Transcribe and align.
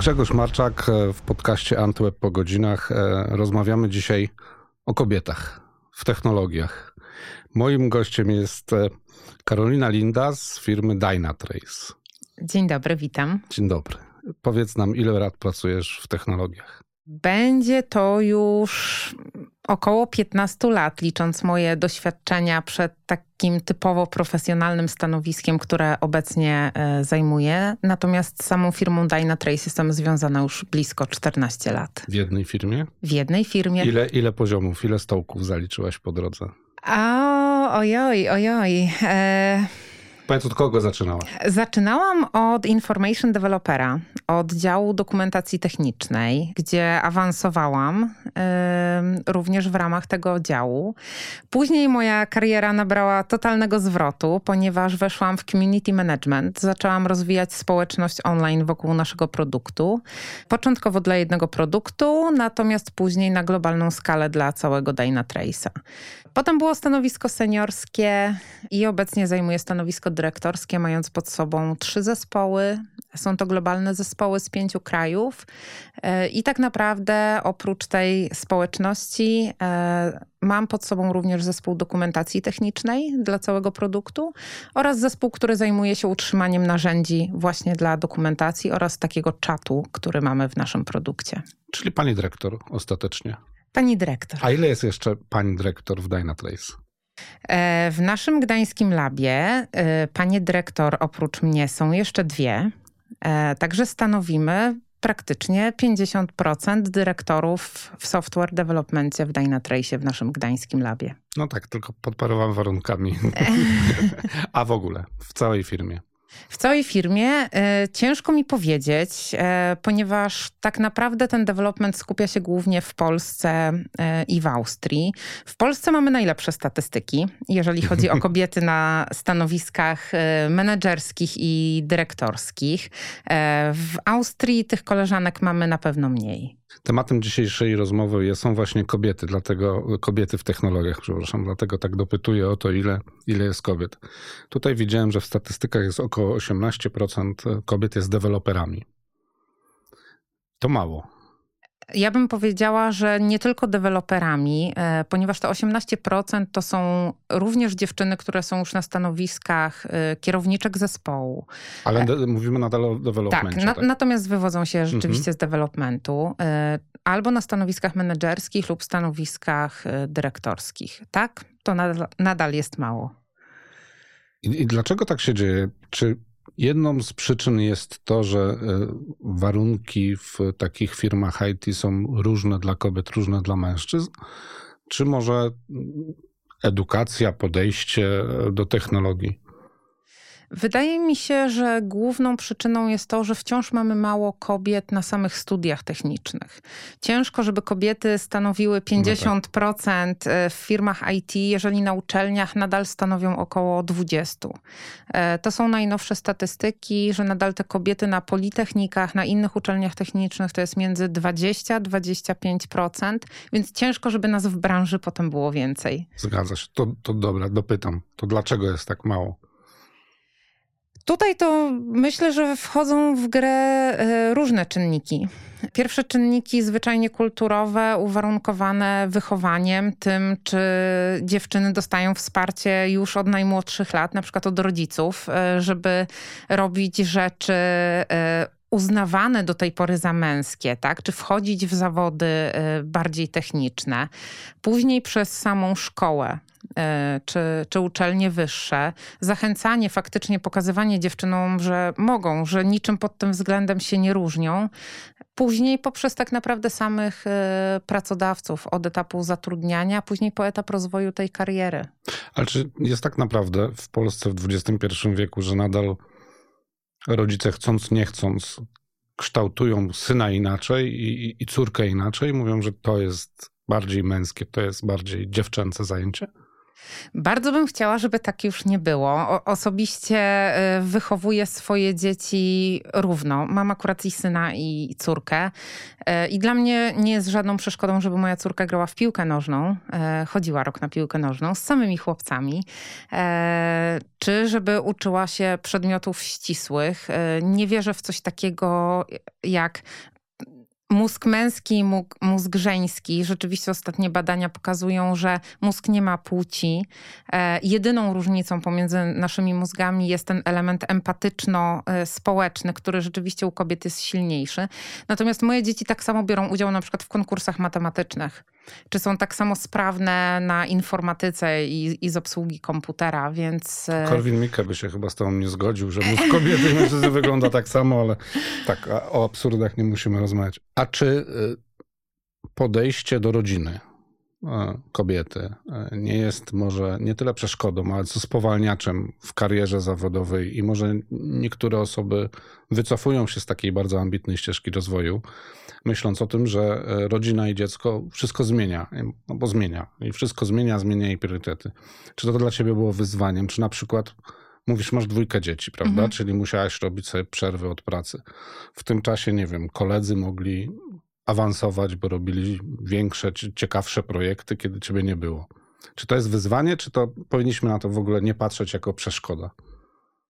Grzegorz 0.00 0.32
Marczak 0.32 0.88
e, 0.88 1.12
w 1.12 1.22
podcaście 1.22 1.78
Antweb 1.78 2.16
po 2.18 2.30
godzinach. 2.30 2.92
E, 2.92 3.24
rozmawiamy 3.28 3.88
dzisiaj 3.88 4.28
o 4.86 4.94
kobietach 4.94 5.60
w 5.92 6.04
technologiach. 6.04 6.96
Moim 7.54 7.88
gościem 7.88 8.30
jest 8.30 8.72
e, 8.72 8.88
Karolina 9.44 9.88
Linda 9.88 10.32
z 10.32 10.60
firmy 10.60 10.98
Dynatrace. 10.98 11.92
Dzień 12.42 12.66
dobry, 12.66 12.96
witam. 12.96 13.40
Dzień 13.50 13.68
dobry. 13.68 13.96
Powiedz 14.42 14.76
nam, 14.76 14.96
ile 14.96 15.12
lat 15.12 15.36
pracujesz 15.36 16.00
w 16.02 16.08
technologiach? 16.08 16.82
Będzie 17.06 17.82
to 17.82 18.20
już 18.20 19.14
około 19.68 20.06
15 20.06 20.70
lat, 20.70 21.02
licząc 21.02 21.42
moje 21.42 21.76
doświadczenia 21.76 22.62
przed 22.62 22.92
takim 23.06 23.60
typowo 23.60 24.06
profesjonalnym 24.06 24.88
stanowiskiem, 24.88 25.58
które 25.58 25.96
obecnie 26.00 26.72
e, 26.74 27.04
zajmuję. 27.04 27.76
Natomiast 27.82 28.42
z 28.42 28.46
samą 28.46 28.72
firmą 28.72 29.08
Dynatrace 29.08 29.62
jestem 29.66 29.92
związana 29.92 30.40
już 30.40 30.64
blisko 30.64 31.06
14 31.06 31.72
lat. 31.72 32.02
W 32.08 32.14
jednej 32.14 32.44
firmie? 32.44 32.86
W 33.02 33.12
jednej 33.12 33.44
firmie. 33.44 33.84
Ile, 33.84 34.06
ile 34.06 34.32
poziomów, 34.32 34.84
ile 34.84 34.98
stołków 34.98 35.46
zaliczyłaś 35.46 35.98
po 35.98 36.12
drodze? 36.12 36.48
A, 36.82 37.78
ojoj, 37.78 38.28
ojoj. 38.28 38.90
E 39.02 39.66
Powiedz, 40.30 40.46
od 40.46 40.54
kogo 40.54 40.80
zaczynałaś? 40.80 41.24
Zaczynałam 41.46 42.26
od 42.32 42.66
Information 42.66 43.32
Developera, 43.32 43.98
od 44.26 44.52
działu 44.52 44.94
dokumentacji 44.94 45.58
technicznej, 45.58 46.52
gdzie 46.56 47.02
awansowałam 47.02 48.14
również 49.26 49.68
w 49.68 49.74
ramach 49.74 50.06
tego 50.06 50.40
działu. 50.40 50.94
Później 51.50 51.88
moja 51.88 52.26
kariera 52.26 52.72
nabrała 52.72 53.24
totalnego 53.24 53.80
zwrotu, 53.80 54.40
ponieważ 54.44 54.96
weszłam 54.96 55.36
w 55.38 55.44
community 55.44 55.92
management. 55.92 56.60
Zaczęłam 56.60 57.06
rozwijać 57.06 57.54
społeczność 57.54 58.18
online 58.24 58.64
wokół 58.64 58.94
naszego 58.94 59.28
produktu. 59.28 60.00
Początkowo 60.48 61.00
dla 61.00 61.16
jednego 61.16 61.48
produktu, 61.48 62.30
natomiast 62.30 62.90
później 62.90 63.30
na 63.30 63.44
globalną 63.44 63.90
skalę 63.90 64.30
dla 64.30 64.52
całego 64.52 64.92
Dynatrace'a. 64.92 65.70
Potem 66.34 66.58
było 66.58 66.74
stanowisko 66.74 67.28
seniorskie 67.28 68.36
i 68.70 68.86
obecnie 68.86 69.26
zajmuję 69.26 69.58
stanowisko 69.58 70.10
dyrektorskie, 70.10 70.78
mając 70.78 71.10
pod 71.10 71.28
sobą 71.28 71.76
trzy 71.76 72.02
zespoły. 72.02 72.78
Są 73.16 73.36
to 73.36 73.46
globalne 73.46 73.94
zespoły 73.94 74.40
z 74.40 74.50
pięciu 74.50 74.80
krajów. 74.80 75.46
E, 76.02 76.28
I 76.28 76.42
tak 76.42 76.58
naprawdę 76.58 77.40
oprócz 77.44 77.86
tej 77.86 78.30
społeczności 78.34 79.52
e, 79.62 80.26
mam 80.42 80.66
pod 80.66 80.84
sobą 80.84 81.12
również 81.12 81.44
zespół 81.44 81.74
dokumentacji 81.74 82.42
technicznej 82.42 83.14
dla 83.22 83.38
całego 83.38 83.72
produktu 83.72 84.32
oraz 84.74 84.98
zespół, 84.98 85.30
który 85.30 85.56
zajmuje 85.56 85.96
się 85.96 86.08
utrzymaniem 86.08 86.66
narzędzi 86.66 87.30
właśnie 87.34 87.72
dla 87.72 87.96
dokumentacji 87.96 88.70
oraz 88.70 88.98
takiego 88.98 89.32
czatu, 89.32 89.86
który 89.92 90.20
mamy 90.20 90.48
w 90.48 90.56
naszym 90.56 90.84
produkcie. 90.84 91.42
Czyli 91.72 91.92
pani 91.92 92.14
dyrektor 92.14 92.58
ostatecznie. 92.70 93.36
Pani 93.72 93.96
dyrektor. 93.96 94.40
A 94.42 94.50
ile 94.50 94.66
jest 94.66 94.82
jeszcze 94.82 95.16
pani 95.28 95.56
dyrektor 95.56 96.00
w 96.00 96.08
Dynatrace? 96.08 96.72
E, 97.48 97.90
w 97.90 98.00
naszym 98.00 98.40
gdańskim 98.40 98.94
labie, 98.94 99.66
e, 99.72 100.08
panie 100.12 100.40
dyrektor, 100.40 100.96
oprócz 101.00 101.42
mnie 101.42 101.68
są 101.68 101.92
jeszcze 101.92 102.24
dwie. 102.24 102.70
E, 103.24 103.54
także 103.54 103.86
stanowimy 103.86 104.80
praktycznie 105.00 105.72
50% 105.82 106.82
dyrektorów 106.82 107.92
w 107.98 108.06
software 108.06 108.54
developmentie 108.54 109.26
w 109.26 109.32
Dynatrace 109.32 109.98
w 109.98 110.04
naszym 110.04 110.32
gdańskim 110.32 110.82
labie. 110.82 111.14
No 111.36 111.46
tak, 111.46 111.66
tylko 111.68 111.92
podparowałem 112.00 112.52
warunkami. 112.54 113.18
A 114.52 114.64
w 114.64 114.70
ogóle, 114.72 115.04
w 115.18 115.32
całej 115.32 115.64
firmie. 115.64 116.00
W 116.48 116.56
całej 116.56 116.84
firmie 116.84 117.28
e, 117.28 117.88
ciężko 117.92 118.32
mi 118.32 118.44
powiedzieć, 118.44 119.10
e, 119.32 119.76
ponieważ 119.82 120.50
tak 120.60 120.78
naprawdę 120.78 121.28
ten 121.28 121.44
development 121.44 121.96
skupia 121.96 122.26
się 122.26 122.40
głównie 122.40 122.80
w 122.80 122.94
Polsce 122.94 123.72
e, 123.98 124.22
i 124.22 124.40
w 124.40 124.46
Austrii. 124.46 125.12
W 125.46 125.56
Polsce 125.56 125.92
mamy 125.92 126.10
najlepsze 126.10 126.52
statystyki, 126.52 127.26
jeżeli 127.48 127.82
chodzi 127.82 128.10
o 128.10 128.18
kobiety 128.26 128.60
na 128.60 129.06
stanowiskach 129.12 130.12
menedżerskich 130.50 131.32
i 131.36 131.82
dyrektorskich. 131.84 132.90
W 133.72 133.96
Austrii 134.04 134.64
tych 134.64 134.84
koleżanek 134.84 135.42
mamy 135.42 135.66
na 135.66 135.78
pewno 135.78 136.08
mniej. 136.08 136.59
Tematem 136.82 137.22
dzisiejszej 137.22 137.76
rozmowy 137.76 138.34
są 138.34 138.54
właśnie 138.54 138.84
kobiety, 138.84 139.26
dlatego 139.26 139.98
kobiety 139.98 140.38
w 140.38 140.44
technologiach, 140.44 141.00
przepraszam, 141.00 141.44
dlatego 141.44 141.78
tak 141.78 141.96
dopytuję 141.96 142.48
o 142.48 142.56
to, 142.56 142.70
ile, 142.70 143.00
ile 143.26 143.44
jest 143.44 143.62
kobiet. 143.62 143.98
Tutaj 144.48 144.74
widziałem, 144.74 145.10
że 145.10 145.20
w 145.20 145.26
statystykach 145.26 145.82
jest 145.82 146.00
około 146.00 146.36
18% 146.36 147.62
kobiet 147.64 147.96
jest 147.96 148.10
deweloperami. 148.10 148.84
To 150.58 150.68
mało. 150.68 151.19
Ja 151.94 152.10
bym 152.10 152.28
powiedziała, 152.28 152.92
że 152.92 153.20
nie 153.20 153.38
tylko 153.38 153.66
deweloperami, 153.66 154.72
e, 154.76 155.04
ponieważ 155.04 155.40
te 155.40 155.48
18% 155.48 156.46
to 156.52 156.62
są 156.62 157.12
również 157.32 157.72
dziewczyny, 157.72 158.16
które 158.16 158.42
są 158.42 158.58
już 158.58 158.74
na 158.74 158.82
stanowiskach 158.82 159.86
e, 159.86 160.16
kierowniczek 160.16 160.78
zespołu. 160.78 161.46
Ale 161.84 162.00
e, 162.00 162.26
mówimy 162.26 162.58
nadal 162.58 162.84
o 162.84 162.94
developmentie. 162.94 163.56
Tak, 163.56 163.64
na, 163.64 163.74
tak, 163.74 163.84
natomiast 163.84 164.28
wywodzą 164.28 164.64
się 164.64 164.86
rzeczywiście 164.86 165.30
mhm. 165.30 165.34
z 165.34 165.36
developmentu. 165.36 166.34
Albo 167.04 167.30
na 167.30 167.40
stanowiskach 167.40 167.96
menedżerskich 167.96 168.68
lub 168.68 168.84
stanowiskach 168.84 169.84
dyrektorskich. 170.08 171.02
Tak, 171.10 171.44
to 171.62 171.74
nadal, 171.74 172.08
nadal 172.18 172.52
jest 172.52 172.78
mało. 172.78 173.14
I, 174.42 174.62
I 174.62 174.66
dlaczego 174.66 175.04
tak 175.04 175.20
się 175.20 175.34
dzieje? 175.34 175.68
Czy 175.90 176.16
Jedną 176.60 177.02
z 177.02 177.12
przyczyn 177.12 177.60
jest 177.60 178.04
to, 178.04 178.24
że 178.24 178.40
e, 178.40 178.56
warunki 179.20 180.16
w 180.16 180.38
takich 180.58 180.94
firmach 180.94 181.38
IT 181.50 181.76
są 181.76 182.06
różne 182.22 182.58
dla 182.58 182.74
kobiet, 182.74 183.10
różne 183.10 183.42
dla 183.42 183.56
mężczyzn, 183.56 184.10
czy 184.88 185.04
może 185.04 185.50
edukacja, 186.62 187.32
podejście 187.32 188.24
do 188.52 188.66
technologii? 188.66 189.40
Wydaje 190.50 190.98
mi 190.98 191.16
się, 191.16 191.50
że 191.50 191.80
główną 191.82 192.36
przyczyną 192.36 192.88
jest 192.88 193.06
to, 193.06 193.24
że 193.24 193.34
wciąż 193.34 193.72
mamy 193.72 193.94
mało 193.94 194.32
kobiet 194.32 194.92
na 194.92 195.02
samych 195.02 195.36
studiach 195.36 195.82
technicznych. 195.82 196.60
Ciężko, 197.00 197.42
żeby 197.42 197.62
kobiety 197.62 198.18
stanowiły 198.18 198.80
50% 198.80 199.26
no 199.26 199.40
tak. 199.40 199.76
E, 200.26 200.50
w 200.50 200.52
firmach 200.52 201.12
IT, 201.12 201.36
jeżeli 201.36 201.82
na 201.82 201.92
uczelniach 201.92 202.56
nadal 202.56 202.86
stanowią 202.86 203.36
około 203.36 203.82
20%. 203.82 204.50
E, 205.08 205.38
to 205.38 205.50
są 205.50 205.68
najnowsze 205.68 206.14
statystyki, 206.14 207.12
że 207.12 207.24
nadal 207.24 207.54
te 207.54 207.64
kobiety 207.64 208.06
na 208.06 208.20
politechnikach, 208.20 209.14
na 209.14 209.24
innych 209.24 209.56
uczelniach 209.56 209.94
technicznych 209.94 210.52
to 210.52 210.60
jest 210.60 210.76
między 210.76 211.08
20-25%, 211.08 213.18
więc 213.52 213.72
ciężko, 213.72 214.10
żeby 214.10 214.28
nas 214.28 214.46
w 214.46 214.56
branży 214.56 214.98
potem 214.98 215.30
było 215.30 215.52
więcej. 215.52 216.08
Zgadza 216.16 216.56
się. 216.56 216.66
To, 216.74 216.86
to 217.02 217.14
dobra, 217.14 217.48
dopytam. 217.48 218.00
To 218.16 218.26
dlaczego 218.26 218.70
jest 218.70 218.88
tak 218.88 219.04
mało? 219.04 219.49
Tutaj 221.04 221.36
to 221.36 221.70
myślę, 221.80 222.32
że 222.32 222.56
wchodzą 222.56 223.14
w 223.16 223.28
grę 223.28 223.48
e, 223.48 224.34
różne 224.34 224.66
czynniki. 224.66 225.28
Pierwsze 225.72 226.04
czynniki 226.04 226.62
zwyczajnie 226.62 227.10
kulturowe, 227.10 227.96
uwarunkowane 227.98 229.06
wychowaniem, 229.08 229.92
tym, 229.92 230.36
czy 230.44 230.58
dziewczyny 231.22 231.72
dostają 231.72 232.14
wsparcie 232.14 232.90
już 232.90 233.16
od 233.16 233.26
najmłodszych 233.26 233.92
lat, 233.92 234.14
na 234.14 234.22
przykład 234.22 234.46
od 234.46 234.58
rodziców, 234.58 235.28
e, 235.28 235.60
żeby 235.60 236.06
robić 236.48 236.96
rzeczy 236.96 237.52
e, 237.52 238.59
uznawane 238.70 239.44
do 239.44 239.54
tej 239.54 239.72
pory 239.72 239.98
za 239.98 240.12
męskie, 240.12 240.76
tak? 240.76 241.02
czy 241.02 241.12
wchodzić 241.12 241.66
w 241.66 241.74
zawody 241.74 242.26
bardziej 242.84 243.28
techniczne. 243.28 244.08
Później 244.62 245.02
przez 245.02 245.38
samą 245.38 245.74
szkołę 245.74 246.38
E, 246.78 247.20
czy, 247.24 247.40
czy 247.68 247.80
uczelnie 247.80 248.30
wyższe, 248.30 248.92
zachęcanie, 249.20 249.88
faktycznie 249.90 250.38
pokazywanie 250.38 251.00
dziewczynom, 251.00 251.60
że 251.60 251.92
mogą, 251.96 252.44
że 252.46 252.64
niczym 252.64 252.98
pod 252.98 253.18
tym 253.18 253.32
względem 253.32 253.80
się 253.80 253.98
nie 253.98 254.12
różnią. 254.12 254.68
Później 255.34 255.78
poprzez 255.78 256.14
tak 256.14 256.32
naprawdę 256.32 256.70
samych 256.70 257.26
e, 257.26 257.80
pracodawców 257.86 258.66
od 258.66 258.86
etapu 258.86 259.22
zatrudniania, 259.22 260.02
później 260.02 260.32
po 260.32 260.46
etap 260.46 260.70
rozwoju 260.70 261.12
tej 261.12 261.30
kariery. 261.30 261.84
Ale 262.34 262.46
czy 262.46 262.70
jest 262.80 263.02
tak 263.02 263.18
naprawdę 263.18 263.68
w 263.76 263.88
Polsce 263.88 264.30
w 264.30 264.46
XXI 264.50 265.08
wieku, 265.14 265.42
że 265.42 265.56
nadal 265.56 265.96
rodzice 267.08 267.52
chcąc, 267.52 267.90
nie 267.90 268.06
chcąc, 268.06 268.60
kształtują 269.16 269.92
syna 269.92 270.30
inaczej 270.30 271.02
i, 271.02 271.36
i 271.42 271.46
córkę 271.46 271.88
inaczej, 271.88 272.32
mówią, 272.32 272.62
że 272.62 272.72
to 272.72 272.98
jest 272.98 273.50
bardziej 273.68 274.02
męskie, 274.02 274.46
to 274.46 274.60
jest 274.60 274.86
bardziej 274.86 275.30
dziewczęce 275.30 275.84
zajęcie? 275.84 276.26
Bardzo 277.14 277.52
bym 277.52 277.66
chciała, 277.66 277.98
żeby 277.98 278.18
tak 278.18 278.44
już 278.44 278.64
nie 278.64 278.78
było. 278.78 279.10
O, 279.10 279.44
osobiście 279.44 280.18
e, 280.18 280.80
wychowuję 280.80 281.46
swoje 281.46 281.94
dzieci 281.94 282.82
równo. 282.94 283.46
Mam 283.46 283.70
akurat 283.70 284.04
i 284.04 284.10
syna, 284.10 284.54
i 284.54 284.94
córkę. 284.98 285.50
E, 286.06 286.28
I 286.28 286.38
dla 286.38 286.54
mnie 286.54 286.94
nie 286.96 287.12
jest 287.12 287.28
żadną 287.28 287.56
przeszkodą, 287.56 288.00
żeby 288.00 288.18
moja 288.18 288.36
córka 288.36 288.66
grała 288.66 288.86
w 288.86 288.94
piłkę 288.94 289.24
nożną. 289.24 289.76
E, 289.92 290.26
chodziła 290.28 290.64
rok 290.64 290.80
na 290.80 290.88
piłkę 290.88 291.18
nożną 291.18 291.54
z 291.54 291.58
samymi 291.58 291.96
chłopcami. 291.96 292.64
Czy 294.18 294.48
żeby 294.48 294.80
uczyła 294.80 295.26
się 295.26 295.58
przedmiotów 295.62 296.22
ścisłych. 296.22 297.08
Nie 297.42 297.66
wierzę 297.66 297.94
w 297.94 298.02
coś 298.02 298.20
takiego 298.20 299.04
jak 299.42 299.82
Mózg 300.90 301.26
męski 301.26 301.78
i 301.78 301.84
mózg 302.20 302.56
żeński. 302.56 303.24
Rzeczywiście 303.24 303.70
ostatnie 303.70 304.10
badania 304.10 304.48
pokazują, 304.48 305.16
że 305.16 305.40
mózg 305.60 305.88
nie 305.88 306.02
ma 306.02 306.18
płci. 306.18 306.86
E, 307.32 307.60
jedyną 307.62 308.12
różnicą 308.12 308.60
pomiędzy 308.60 308.98
naszymi 309.04 309.54
mózgami 309.54 310.08
jest 310.08 310.26
ten 310.26 310.42
element 310.44 310.84
empatyczno-społeczny, 310.88 312.72
który 312.72 313.02
rzeczywiście 313.02 313.46
u 313.46 313.52
kobiet 313.52 313.84
jest 313.84 314.00
silniejszy. 314.00 314.68
Natomiast 315.08 315.42
moje 315.42 315.62
dzieci 315.62 315.84
tak 315.84 316.04
samo 316.04 316.22
biorą 316.22 316.48
udział 316.48 316.70
na 316.70 316.80
przykład 316.80 317.02
w 317.02 317.08
konkursach 317.08 317.58
matematycznych 317.58 318.44
czy 318.88 318.98
są 318.98 319.16
tak 319.16 319.34
samo 319.34 319.56
sprawne 319.56 320.40
na 320.40 320.66
informatyce 320.66 321.66
i, 321.66 322.06
i 322.06 322.10
z 322.10 322.16
obsługi 322.16 322.60
komputera, 322.60 323.30
więc... 323.30 323.88
E, 323.88 324.06
Korwin 324.08 324.40
Mikke 324.40 324.64
by 324.64 324.74
się 324.74 324.90
chyba 324.90 325.10
z 325.10 325.14
tobą 325.14 325.32
nie 325.32 325.48
zgodził, 325.48 325.90
że 325.90 326.00
mózg 326.00 326.28
kobiety 326.30 326.70
i 326.70 326.74
mężczyzny 326.74 327.10
wygląda 327.20 327.50
tak 327.50 327.68
samo, 327.68 328.00
ale 328.00 328.16
tak, 328.66 328.88
o 329.10 329.24
absurdach 329.24 329.76
nie 329.76 329.84
musimy 329.84 330.20
rozmawiać. 330.20 330.60
A 330.74 330.86
czy 330.86 331.06
y, 331.06 331.56
podejście 332.54 333.20
do 333.20 333.32
rodziny 333.32 333.70
e, 333.70 333.89
kobiety 334.92 335.54
e, 335.72 335.90
nie 335.96 336.18
jest 336.18 336.52
może 336.52 336.98
nie 337.00 337.14
tyle 337.14 337.34
przeszkodą, 337.34 337.94
ale 337.94 338.04
co 338.04 338.20
spowalniaczem 338.20 339.12
w 339.18 339.34
karierze 339.34 339.80
zawodowej 339.80 340.56
i 340.56 340.62
może 340.62 340.94
niektóre 341.10 341.78
osoby 341.78 342.28
wycofują 342.70 343.26
się 343.26 343.40
z 343.40 343.46
takiej 343.46 343.72
bardzo 343.72 344.00
ambitnej 344.00 344.36
ścieżki 344.36 344.70
rozwoju, 344.70 345.22
myśląc 345.84 346.22
o 346.22 346.26
tym, 346.26 346.46
że 346.46 346.84
e, 346.86 347.08
rodzina 347.08 347.48
i 347.48 347.54
dziecko 347.54 348.02
wszystko 348.12 348.44
zmienia, 348.44 348.86
no 349.28 349.34
bo 349.34 349.46
zmienia 349.46 349.86
i 350.00 350.12
wszystko 350.12 350.44
zmienia, 350.44 350.78
zmienia 350.78 351.06
jej 351.06 351.18
priorytety. 351.18 351.70
Czy 352.14 352.26
to 352.26 352.32
dla 352.32 352.50
ciebie 352.50 352.74
było 352.74 352.92
wyzwaniem? 352.92 353.46
Czy 353.46 353.60
na 353.60 353.68
przykład 353.68 354.14
mówisz, 354.66 354.92
masz 354.92 355.06
dwójkę 355.06 355.40
dzieci, 355.40 355.70
prawda? 355.70 355.92
Mhm. 355.92 356.10
Czyli 356.10 356.34
musiałaś 356.34 356.82
robić 356.82 357.08
sobie 357.08 357.24
przerwy 357.24 357.68
od 357.68 357.82
pracy. 357.82 358.22
W 358.74 358.84
tym 358.84 359.02
czasie, 359.02 359.32
nie 359.32 359.46
wiem, 359.46 359.68
koledzy 359.68 360.16
mogli 360.16 360.68
awansować, 361.30 361.96
bo 361.96 362.08
robili 362.08 362.60
większe, 362.82 363.32
ciekawsze 363.32 364.02
projekty, 364.02 364.56
kiedy 364.56 364.80
ciebie 364.80 365.02
nie 365.02 365.16
było. 365.16 365.48
Czy 365.94 366.06
to 366.06 366.14
jest 366.14 366.30
wyzwanie, 366.30 366.76
czy 366.76 366.90
to 366.90 367.08
powinniśmy 367.28 367.68
na 367.68 367.78
to 367.78 367.88
w 367.88 367.98
ogóle 367.98 368.20
nie 368.20 368.34
patrzeć 368.34 368.72
jako 368.72 368.92
przeszkoda? 368.92 369.50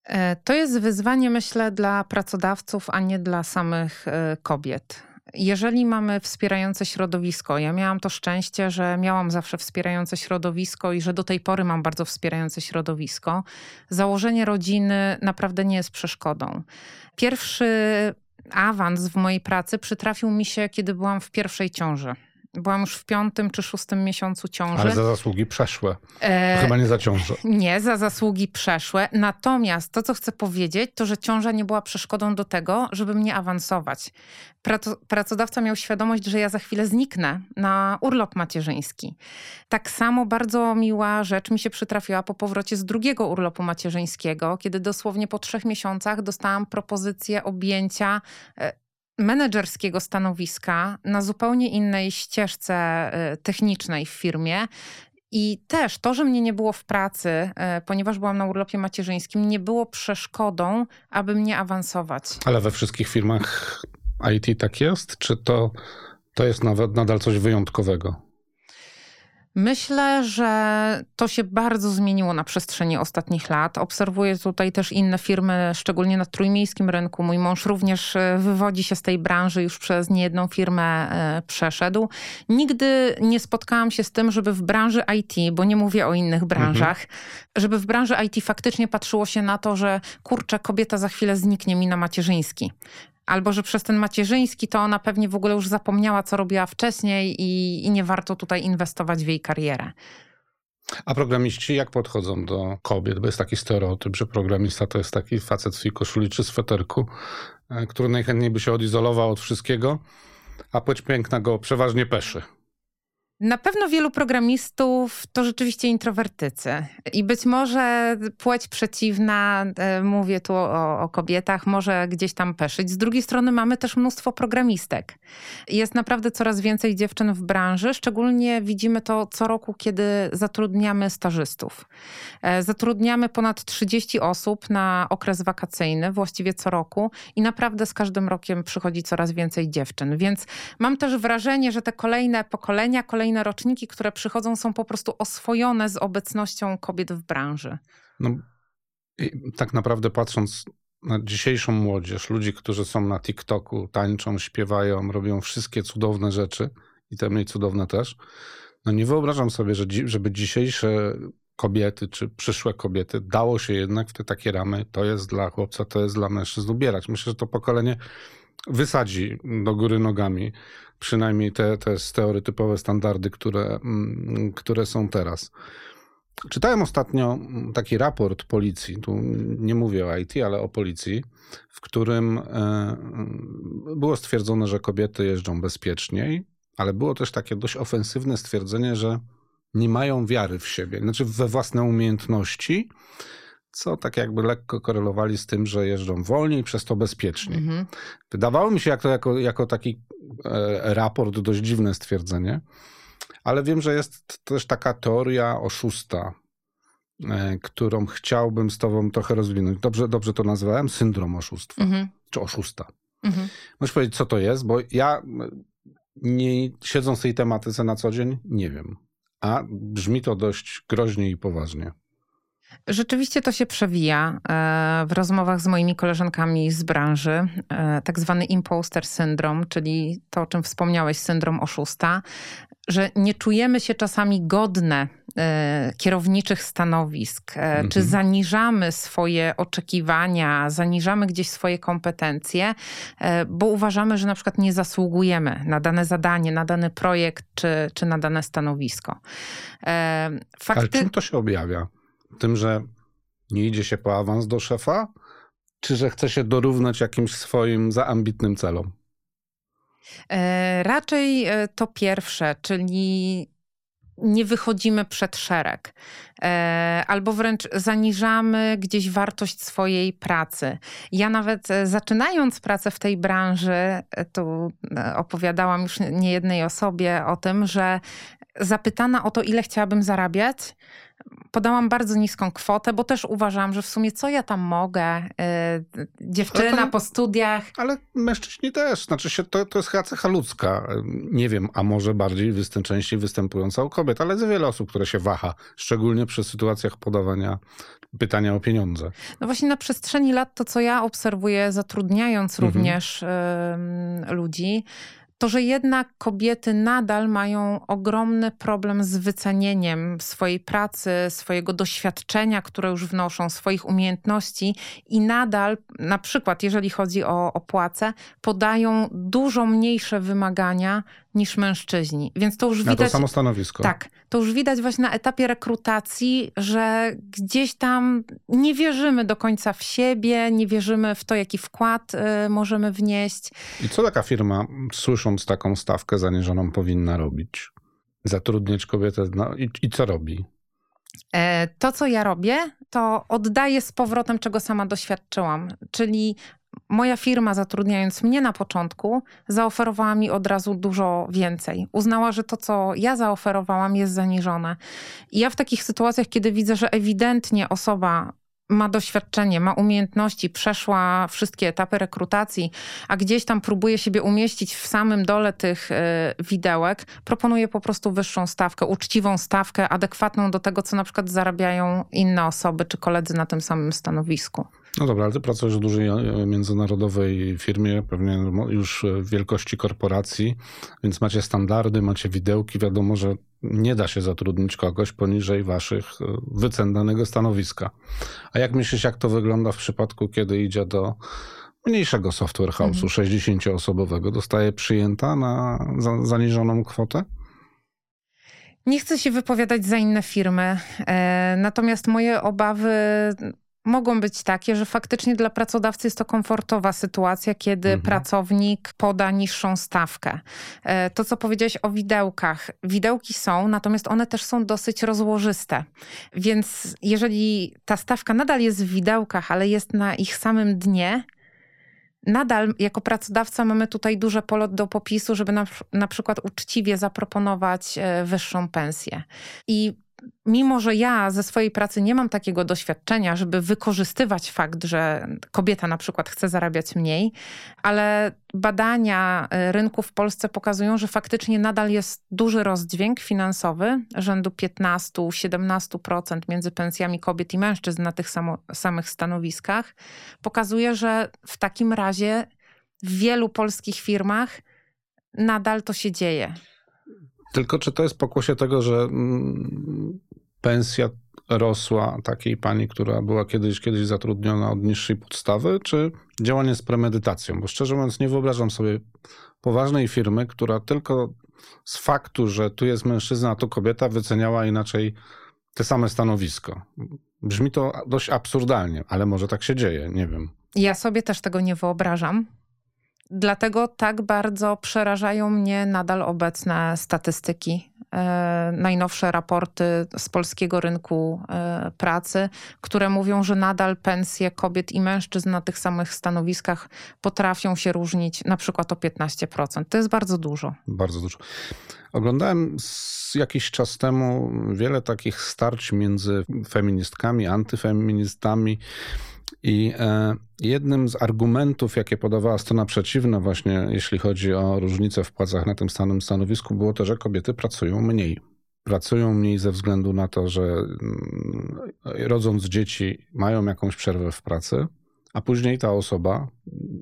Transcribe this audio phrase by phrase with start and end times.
[0.04, 5.02] E, to jest wyzwanie, myślę, dla pracodawców, a nie dla samych e, kobiet
[5.34, 11.12] jeżeli mamy wspierające środowisko, ja miałam to szczęście, że miałam zawsze wspierające środowisko i że
[11.12, 13.44] do tej pory mam bardzo wspierające środowisko,
[13.88, 16.62] założenie rodziny naprawdę nie jest przeszkodą.
[17.16, 17.66] Pierwszy
[18.50, 22.14] awans w mojej pracy przytrafił mi się, kiedy byłam w pierwszej ciąży.
[22.56, 24.82] Byłam już w piątym czy szóstym miesiącu ciąży.
[24.82, 25.96] Ale za zasługi przeszłe.
[26.20, 26.58] E...
[26.60, 27.34] Chyba nie za ciążę.
[27.44, 29.08] Nie, za zasługi przeszłe.
[29.12, 33.34] Natomiast to, co chcę powiedzieć, to, że ciąża nie była przeszkodą do tego, żeby mnie
[33.34, 34.12] awansować.
[35.08, 39.14] Pracodawca miał świadomość, że ja za chwilę zniknę na urlop macierzyński.
[39.68, 44.80] Tak samo bardzo miła rzecz mi się przytrafiła po powrocie z drugiego urlopu macierzyńskiego, kiedy
[44.80, 48.20] dosłownie po trzech miesiącach dostałam propozycję objęcia
[48.58, 48.72] e,
[49.18, 54.66] menedżerskiego stanowiska na zupełnie innej ścieżce y, technicznej w firmie.
[55.30, 59.48] I też to, że mnie nie było w pracy, y, ponieważ byłam na urlopie macierzyńskim,
[59.48, 62.24] nie było przeszkodą, aby mnie awansować.
[62.44, 63.80] Ale we wszystkich firmach
[64.34, 65.18] IT tak jest?
[65.18, 65.70] Czy to,
[66.34, 68.25] to jest nawet nadal coś wyjątkowego?
[69.58, 73.78] Myślę, że to się bardzo zmieniło na przestrzeni ostatnich lat.
[73.78, 77.22] Obserwuję tutaj też inne firmy, szczególnie na trójmiejskim rynku.
[77.22, 82.08] Mój mąż również e, wywodzi się z tej branży, już przez niejedną firmę e, przeszedł.
[82.48, 86.44] Nigdy nie spotkałam się z tym, żeby w branży IT, bo nie mówię o innych
[86.44, 87.08] branżach, mhm.
[87.56, 91.76] żeby w branży IT faktycznie patrzyło się na to, że kurczę, kobieta za chwilę zniknie
[91.76, 92.72] mi na macierzyński
[93.26, 97.42] albo że przez ten macierzyński to ona pewnie w ogóle już zapomniała, co robiła wcześniej
[97.42, 99.92] i, i nie warto tutaj inwestować w jej karierę.
[101.04, 103.18] A programiści jak podchodzą do kobiet?
[103.18, 107.06] Bo jest taki stereotyp, że programista to jest taki facet w swojej koszuli czy sweterku,
[107.70, 109.98] e, który najchętniej by się odizolował od wszystkiego,
[110.72, 112.42] a płeć piękna go przeważnie peszy.
[113.40, 116.86] Na pewno wielu programistów to rzeczywiście introwertycy.
[117.12, 122.90] I być może płeć przeciwna, e, mówię tu o, o, kobietach, może gdzieś tam peszyć.
[122.90, 125.18] Z drugiej strony mamy też mnóstwo programistek.
[125.68, 127.94] Jest naprawdę coraz więcej dziewczyn w branży.
[127.94, 130.02] Szczególnie widzimy to co roku, kiedy
[130.32, 131.84] zatrudniamy stażystów.
[132.42, 137.10] E, zatrudniamy ponad 30 osób na okres wakacyjny, właściwie co roku.
[137.36, 140.16] I naprawdę z każdym rokiem przychodzi coraz więcej dziewczyn.
[140.16, 140.46] Więc
[140.78, 145.14] mam też wrażenie, że te kolejne pokolenia, kolejne kolejne roczniki, które przychodzą, są po prostu
[145.18, 147.78] oswojone z obecnością kobiet w branży.
[148.20, 148.30] No,
[149.56, 150.64] tak naprawdę patrząc
[151.02, 156.70] na dzisiejszą młodzież, ludzi, którzy są na TikToku, tańczą, śpiewają, robią wszystkie cudowne rzeczy
[157.10, 158.16] i te mniej cudowne też,
[158.84, 161.16] no nie wyobrażam sobie, że, żeby dzisiejsze
[161.56, 165.84] kobiety, czy przyszłe kobiety dało się jednak w te takie ramy, to jest dla chłopca,
[165.84, 167.08] to jest dla mężczyzn ubierać.
[167.08, 167.96] Myślę, że to pokolenie
[168.66, 170.52] wysadzi do góry nogami
[170.98, 175.50] przynajmniej te, te stereotypowe standardy, które, mm, które są teraz.
[176.50, 177.38] Czytałem ostatnio
[177.74, 179.20] taki raport policji, tu
[179.58, 181.24] nie mówię o IT, ale o policji,
[181.68, 182.96] w którym e,
[183.96, 186.46] było stwierdzone, że kobiety jeżdżą bezpieczniej,
[186.76, 189.18] ale było też takie dość ofensywne stwierdzenie, że
[189.74, 192.88] nie mają wiary w siebie, znaczy we własne umiejętności,
[193.76, 197.58] co tak jakby lekko korelowali z tym, że jeżdżą wolniej, przez to bezpieczniej.
[197.58, 197.86] Mhm.
[198.30, 200.00] Wydawało mi się jak to jako, jako taki
[200.44, 202.60] e, raport dość dziwne stwierdzenie,
[203.44, 206.34] Ale wiem, że jest też taka teoria oszusta,
[207.24, 209.78] e, którą chciałbym z tobą trochę rozwinąć.
[209.78, 210.88] Dobrze, dobrze to nazwałem?
[210.88, 211.82] Syndrom oszustwa.
[211.82, 212.08] Mhm.
[212.30, 212.86] Czy oszusta.
[213.22, 213.48] Mhm.
[213.80, 214.66] Możesz powiedzieć, co to jest?
[214.66, 215.22] Bo ja
[216.16, 218.96] nie siedząc w tej tematyce na co dzień, nie wiem.
[219.40, 221.92] A brzmi to dość groźnie i poważnie.
[222.88, 227.48] Rzeczywiście to się przewija e, w rozmowach z moimi koleżankami z branży.
[227.68, 232.22] E, tak zwany imposter syndrom, czyli to, o czym wspomniałeś, syndrom oszusta,
[232.88, 237.88] że nie czujemy się czasami godne e, kierowniczych stanowisk, mhm.
[237.88, 242.74] czy zaniżamy swoje oczekiwania, zaniżamy gdzieś swoje kompetencje,
[243.48, 248.06] bo uważamy, że na przykład nie zasługujemy na dane zadanie, na dany projekt, czy, czy
[248.06, 249.20] na dane stanowisko.
[250.60, 250.80] Fakty...
[250.80, 251.86] Ale czym to się objawia?
[252.38, 252.82] Tym, że
[253.50, 255.12] nie idzie się po awans do szefa,
[255.80, 258.92] czy że chce się dorównać jakimś swoim zaambitnym celom?
[260.32, 263.46] E, raczej e, to pierwsze, czyli
[264.18, 265.94] nie wychodzimy przed szereg,
[266.42, 270.78] e, albo wręcz zaniżamy gdzieś wartość swojej pracy.
[271.12, 274.02] Ja nawet zaczynając pracę w tej branży,
[274.32, 274.72] tu
[275.16, 278.00] opowiadałam już niejednej osobie o tym, że
[278.60, 280.76] zapytana o to, ile chciałabym zarabiać,
[281.50, 285.22] podałam bardzo niską kwotę, bo też uważam, że w sumie co ja tam mogę,
[285.96, 287.64] yy, dziewczyna to, po studiach.
[287.76, 290.88] Ale mężczyźni też, znaczy się, to, to jest chyba cecha ludzka.
[291.30, 295.06] Nie wiem, a może bardziej występ, częściej występująca u kobiet, ale jest wiele osób, które
[295.06, 297.58] się waha, szczególnie przy sytuacjach podawania
[298.18, 299.10] pytania o pieniądze.
[299.40, 302.72] No właśnie na przestrzeni lat to, co ja obserwuję, zatrudniając mhm.
[302.74, 303.24] również
[304.26, 304.84] yy, ludzi,
[305.38, 312.90] to, że jednak kobiety nadal mają ogromny problem z wycenieniem swojej pracy, swojego doświadczenia, które
[312.90, 314.74] już wnoszą, swoich umiejętności
[315.06, 317.60] i nadal, na przykład jeżeli chodzi o, o
[318.40, 321.02] podają dużo mniejsze wymagania
[321.36, 322.32] niż mężczyźni.
[322.36, 322.98] Więc to już widać.
[322.98, 323.82] Na to samo stanowisko.
[323.82, 324.08] Tak.
[324.28, 329.82] To już widać właśnie na etapie rekrutacji, że gdzieś tam nie wierzymy do końca w
[329.82, 333.50] siebie, nie wierzymy w to, jaki wkład y, możemy wnieść.
[333.84, 337.70] I co taka firma, słysząc taką stawkę zaniżoną, powinna robić?
[338.24, 340.44] Zatrudniać kobietę no, i, i co robi?
[341.34, 342.58] E, to, co ja robię,
[342.90, 345.68] to oddaję z powrotem, czego sama doświadczyłam.
[345.90, 346.36] Czyli
[346.88, 351.86] moja firma, zatrudniając mnie na początku, zaoferowała mi od razu dużo więcej.
[351.92, 354.76] Uznała, że to, co ja zaoferowałam, jest zaniżone.
[355.32, 358.32] I ja w takich sytuacjach, kiedy widzę, że ewidentnie osoba
[358.68, 362.70] ma doświadczenie, ma umiejętności, przeszła wszystkie etapy rekrutacji,
[363.08, 365.94] a gdzieś tam próbuje siebie umieścić w samym dole tych y,
[366.38, 372.04] widełek, proponuje po prostu wyższą stawkę, uczciwą stawkę, adekwatną do tego, co na przykład zarabiają
[372.12, 374.66] inne osoby czy koledzy na tym samym stanowisku.
[374.98, 378.38] No dobra, ale ty pracujesz w dużej e, międzynarodowej firmie, pewnie
[378.68, 380.56] już wielkości korporacji,
[381.02, 382.78] więc macie standardy, macie widełki.
[382.78, 387.90] Wiadomo, że nie da się zatrudnić kogoś poniżej waszych e, wycen danego stanowiska.
[388.52, 391.14] A jak myślisz, jak to wygląda w przypadku, kiedy idzie do
[391.86, 393.26] mniejszego software house'u, mhm.
[393.26, 395.78] 60-osobowego, dostaje przyjęta na
[396.22, 397.24] zaniżoną kwotę?
[398.86, 402.90] Nie chcę się wypowiadać za inne firmy, e, natomiast moje obawy
[403.86, 408.02] mogą być takie, że faktycznie dla pracodawcy jest to komfortowa sytuacja, kiedy mhm.
[408.02, 410.40] pracownik poda niższą stawkę.
[410.84, 412.70] E, to, co powiedziałeś o widełkach.
[412.82, 415.84] Widełki są, natomiast one też są dosyć rozłożyste.
[416.34, 421.24] Więc jeżeli ta stawka nadal jest w widełkach, ale jest na ich samym dnie,
[422.26, 427.98] nadal jako pracodawca mamy tutaj duże pole do popisu, żeby na, na przykład uczciwie zaproponować
[427.98, 429.22] e, wyższą pensję.
[429.68, 430.05] I
[430.46, 435.86] mimo że ja ze swojej pracy nie mam takiego doświadczenia, żeby wykorzystywać fakt, że kobieta
[435.86, 437.32] na przykład chce zarabiać mniej,
[437.82, 444.50] ale badania y, rynku w Polsce pokazują, że faktycznie nadal jest duży rozdźwięk finansowy, rzędu
[444.50, 449.94] 15-17% między pensjami kobiet i mężczyzn na tych samo, samych stanowiskach.
[450.42, 452.46] Pokazuje, że w takim razie
[453.02, 454.60] w wielu polskich firmach
[455.34, 456.54] nadal to się dzieje.
[457.56, 460.18] Tylko czy to jest pokłosie tego, że mm,
[460.60, 461.08] pensja
[461.48, 467.60] rosła takiej pani, która była kiedyś, kiedyś zatrudniona od niższej podstawy, czy działanie z premedytacją?
[467.60, 469.00] Bo szczerze mówiąc, nie wyobrażam sobie
[469.60, 471.32] poważnej firmy, która tylko
[471.84, 475.14] z faktu, że tu jest mężczyzna, a tu kobieta, wyceniała inaczej
[475.74, 476.82] te same stanowisko.
[477.42, 480.48] Brzmi to dość absurdalnie, ale może tak się dzieje, nie wiem.
[480.74, 482.46] Ja sobie też tego nie wyobrażam.
[483.30, 487.92] Dlatego tak bardzo przerażają mnie nadal obecne statystyki.
[488.14, 489.84] E, najnowsze raporty
[490.18, 492.48] z polskiego rynku e, pracy,
[492.80, 496.88] które mówią, że nadal pensje kobiet i mężczyzn na tych samych stanowiskach
[497.20, 499.84] potrafią się różnić na przykład o 15%.
[499.88, 500.74] To jest bardzo dużo.
[500.86, 501.38] Bardzo dużo.
[502.12, 502.76] Oglądałem
[503.34, 508.78] jakiś czas temu wiele takich starć między feministkami, antyfeministami.
[509.66, 515.32] I e, jednym z argumentów, jakie podawała strona przeciwna, właśnie jeśli chodzi o różnice w
[515.32, 518.38] płacach na tym samym stanowisku, było to, że kobiety pracują mniej.
[518.84, 524.86] Pracują mniej ze względu na to, że mm, rodząc dzieci mają jakąś przerwę w pracy,
[525.32, 526.48] a później ta osoba,